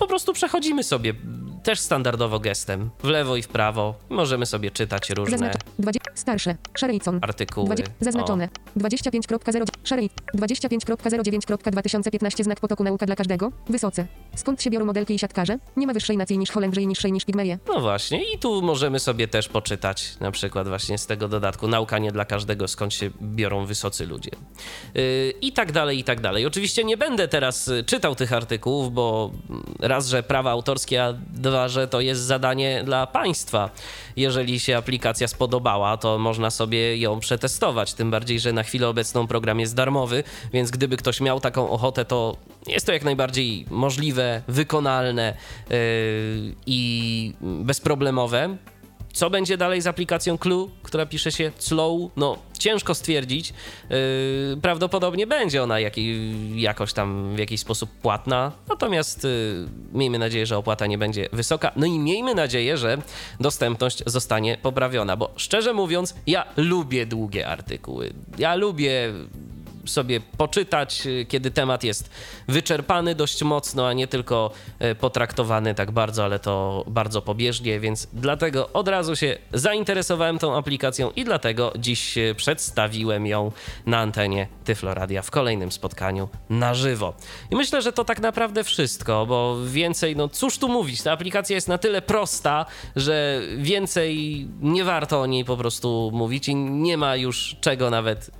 po 0.00 0.06
prostu 0.06 0.32
przechodzimy 0.32 0.82
sobie 0.82 1.14
też 1.62 1.80
standardowo 1.80 2.40
gestem 2.40 2.90
w 3.02 3.04
lewo 3.04 3.36
i 3.36 3.42
w 3.42 3.48
prawo. 3.48 3.94
Możemy 4.08 4.46
sobie 4.46 4.70
czytać 4.70 5.10
różne 5.10 5.38
Zaznacz. 5.38 5.56
20. 5.78 6.10
Starsze. 6.14 6.56
Sherryson. 6.78 7.18
artykuły. 7.22 7.66
20, 7.66 7.92
zaznaczone. 8.00 8.48
25.0 8.76 9.64
Sherry 9.84 10.08
25.09.2015 10.34 12.44
znak 12.44 12.60
potoku 12.60 12.84
nauka 12.84 13.06
dla 13.06 13.16
każdego. 13.16 13.52
Wysoce. 13.68 14.06
Skąd 14.36 14.62
się 14.62 14.70
biorą 14.70 14.84
modelki 14.84 15.14
i 15.14 15.18
siatkarze? 15.18 15.58
Nie 15.76 15.86
ma 15.86 15.92
wyższej 15.92 16.16
nacji 16.16 16.38
niż 16.38 16.50
Holendrzy 16.50 16.82
i 16.82 16.86
niższej 16.86 17.12
niż 17.12 17.24
Pigmeje. 17.24 17.58
No 17.68 17.80
właśnie, 17.80 18.32
i 18.34 18.38
tu 18.38 18.62
możemy 18.62 19.00
sobie 19.00 19.28
też 19.28 19.48
poczytać 19.48 20.14
na 20.20 20.30
przykład 20.30 20.68
właśnie 20.68 20.98
z 20.98 21.06
tego 21.06 21.28
dodatku 21.28 21.68
nauka 21.68 21.98
nie 21.98 22.12
dla 22.12 22.24
każdego, 22.24 22.68
skąd 22.68 22.94
się 22.94 23.10
biorą 23.22 23.66
wysocy 23.66 24.06
ludzie. 24.06 24.30
Yy, 24.94 25.30
I 25.40 25.52
tak 25.52 25.72
dalej, 25.72 25.98
i 25.98 26.04
tak 26.04 26.20
dalej. 26.20 26.46
Oczywiście 26.46 26.84
nie 26.84 26.96
będę 26.96 27.28
teraz 27.28 27.68
y, 27.68 27.84
czytał 27.84 28.14
tych 28.14 28.32
artykułów, 28.32 28.92
bo 28.92 29.30
mm, 29.50 29.62
raz, 29.90 30.08
że 30.08 30.22
prawa 30.22 30.50
autorskie, 30.50 31.04
a 31.04 31.12
dwa, 31.12 31.68
że 31.68 31.88
to 31.88 32.00
jest 32.00 32.20
zadanie 32.20 32.82
dla 32.84 33.06
państwa. 33.06 33.70
Jeżeli 34.16 34.60
się 34.60 34.76
aplikacja 34.76 35.28
spodobała, 35.28 35.96
to 35.96 36.18
można 36.18 36.50
sobie 36.50 36.96
ją 36.96 37.20
przetestować, 37.20 37.94
tym 37.94 38.10
bardziej, 38.10 38.40
że 38.40 38.52
na 38.52 38.62
chwilę 38.62 38.88
obecną 38.88 39.26
program 39.26 39.60
jest 39.60 39.74
darmowy, 39.74 40.24
więc 40.52 40.70
gdyby 40.70 40.96
ktoś 40.96 41.20
miał 41.20 41.40
taką 41.40 41.70
ochotę, 41.70 42.04
to 42.04 42.36
jest 42.66 42.86
to 42.86 42.92
jak 42.92 43.04
najbardziej 43.04 43.66
możliwe, 43.70 44.42
wykonalne 44.48 45.36
yy, 45.70 45.76
i 46.66 47.34
bezproblemowe. 47.40 48.56
Co 49.12 49.30
będzie 49.30 49.56
dalej 49.56 49.80
z 49.80 49.86
aplikacją 49.86 50.38
Clue, 50.38 50.70
która 50.82 51.06
pisze 51.06 51.32
się 51.32 51.52
Slow? 51.58 52.10
No, 52.16 52.38
ciężko 52.60 52.94
stwierdzić. 52.94 53.52
Yy, 53.90 53.96
prawdopodobnie 54.62 55.26
będzie 55.26 55.62
ona 55.62 55.80
jakiej, 55.80 56.60
jakoś 56.60 56.92
tam 56.92 57.36
w 57.36 57.38
jakiś 57.38 57.60
sposób 57.60 57.90
płatna, 57.90 58.52
natomiast 58.68 59.24
yy, 59.24 59.68
miejmy 59.92 60.18
nadzieję, 60.18 60.46
że 60.46 60.56
opłata 60.56 60.86
nie 60.86 60.98
będzie 60.98 61.28
wysoka. 61.32 61.72
No 61.76 61.86
i 61.86 61.98
miejmy 61.98 62.34
nadzieję, 62.34 62.76
że 62.76 62.98
dostępność 63.40 64.02
zostanie 64.06 64.58
poprawiona, 64.62 65.16
bo 65.16 65.30
szczerze 65.36 65.72
mówiąc, 65.72 66.14
ja 66.26 66.44
lubię 66.56 67.06
długie 67.06 67.48
artykuły. 67.48 68.12
Ja 68.38 68.54
lubię 68.54 69.12
sobie 69.86 70.20
poczytać, 70.20 71.06
y, 71.06 71.26
kiedy 71.28 71.50
temat 71.50 71.84
jest 71.84 72.10
wyczerpany 72.48 73.14
dość 73.14 73.42
mocno, 73.42 73.88
a 73.88 73.92
nie 73.92 74.06
tylko 74.06 74.50
y, 74.82 74.94
potraktowany 74.94 75.74
tak 75.74 75.90
bardzo, 75.90 76.24
ale 76.24 76.38
to 76.38 76.84
bardzo 76.86 77.22
pobieżnie, 77.22 77.80
więc 77.80 78.08
dlatego 78.12 78.72
od 78.72 78.88
razu 78.88 79.16
się 79.16 79.38
zainteresowałem 79.52 80.38
tą 80.38 80.56
aplikacją 80.56 81.10
i 81.16 81.24
dlatego 81.24 81.72
dziś 81.78 82.18
y, 82.18 82.34
przedstawiłem 82.36 83.26
ją 83.26 83.52
na 83.86 83.98
antenie 83.98 84.46
Tyfloradia 84.64 85.22
w 85.22 85.30
kolejnym 85.30 85.72
spotkaniu 85.72 86.28
na 86.50 86.74
żywo. 86.74 87.14
I 87.50 87.56
myślę, 87.56 87.82
że 87.82 87.92
to 87.92 88.04
tak 88.04 88.20
naprawdę 88.20 88.64
wszystko, 88.64 89.26
bo 89.26 89.56
więcej, 89.66 90.16
no 90.16 90.28
cóż 90.28 90.58
tu 90.58 90.68
mówić, 90.68 91.02
ta 91.02 91.12
aplikacja 91.12 91.54
jest 91.54 91.68
na 91.68 91.78
tyle 91.78 92.02
prosta, 92.02 92.66
że 92.96 93.40
więcej 93.56 94.46
nie 94.60 94.84
warto 94.84 95.20
o 95.20 95.26
niej 95.26 95.44
po 95.44 95.56
prostu 95.56 96.10
mówić 96.14 96.48
i 96.48 96.54
nie 96.54 96.96
ma 96.96 97.16
już 97.16 97.56
czego 97.60 97.90
nawet 97.90 98.30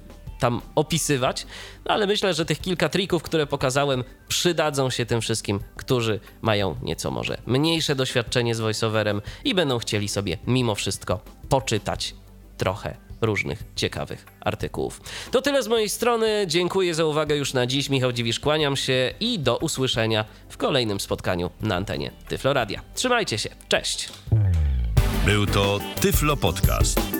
tam 0.40 0.60
opisywać, 0.74 1.46
no 1.84 1.94
ale 1.94 2.06
myślę, 2.06 2.34
że 2.34 2.44
tych 2.44 2.60
kilka 2.60 2.88
trików, 2.88 3.22
które 3.22 3.46
pokazałem, 3.46 4.04
przydadzą 4.28 4.90
się 4.90 5.06
tym 5.06 5.20
wszystkim, 5.20 5.60
którzy 5.76 6.20
mają 6.42 6.76
nieco 6.82 7.10
może 7.10 7.38
mniejsze 7.46 7.94
doświadczenie 7.94 8.54
z 8.54 8.60
voiceoverem 8.60 9.22
i 9.44 9.54
będą 9.54 9.78
chcieli 9.78 10.08
sobie 10.08 10.38
mimo 10.46 10.74
wszystko 10.74 11.20
poczytać 11.48 12.14
trochę 12.56 12.96
różnych 13.20 13.64
ciekawych 13.76 14.26
artykułów. 14.40 15.00
To 15.30 15.42
tyle 15.42 15.62
z 15.62 15.68
mojej 15.68 15.88
strony. 15.88 16.44
Dziękuję 16.46 16.94
za 16.94 17.04
uwagę 17.04 17.36
już 17.36 17.54
na 17.54 17.66
dziś. 17.66 17.90
Michał 17.90 18.12
Dziwisz, 18.12 18.40
kłaniam 18.40 18.76
się 18.76 19.14
i 19.20 19.38
do 19.38 19.56
usłyszenia 19.56 20.24
w 20.48 20.56
kolejnym 20.56 21.00
spotkaniu 21.00 21.50
na 21.60 21.76
antenie 21.76 22.10
Tyfloradia. 22.28 22.82
Trzymajcie 22.94 23.38
się. 23.38 23.48
Cześć! 23.68 24.08
Był 25.26 25.46
to 25.46 25.78
Tyflo 26.00 26.36
Podcast. 26.36 27.19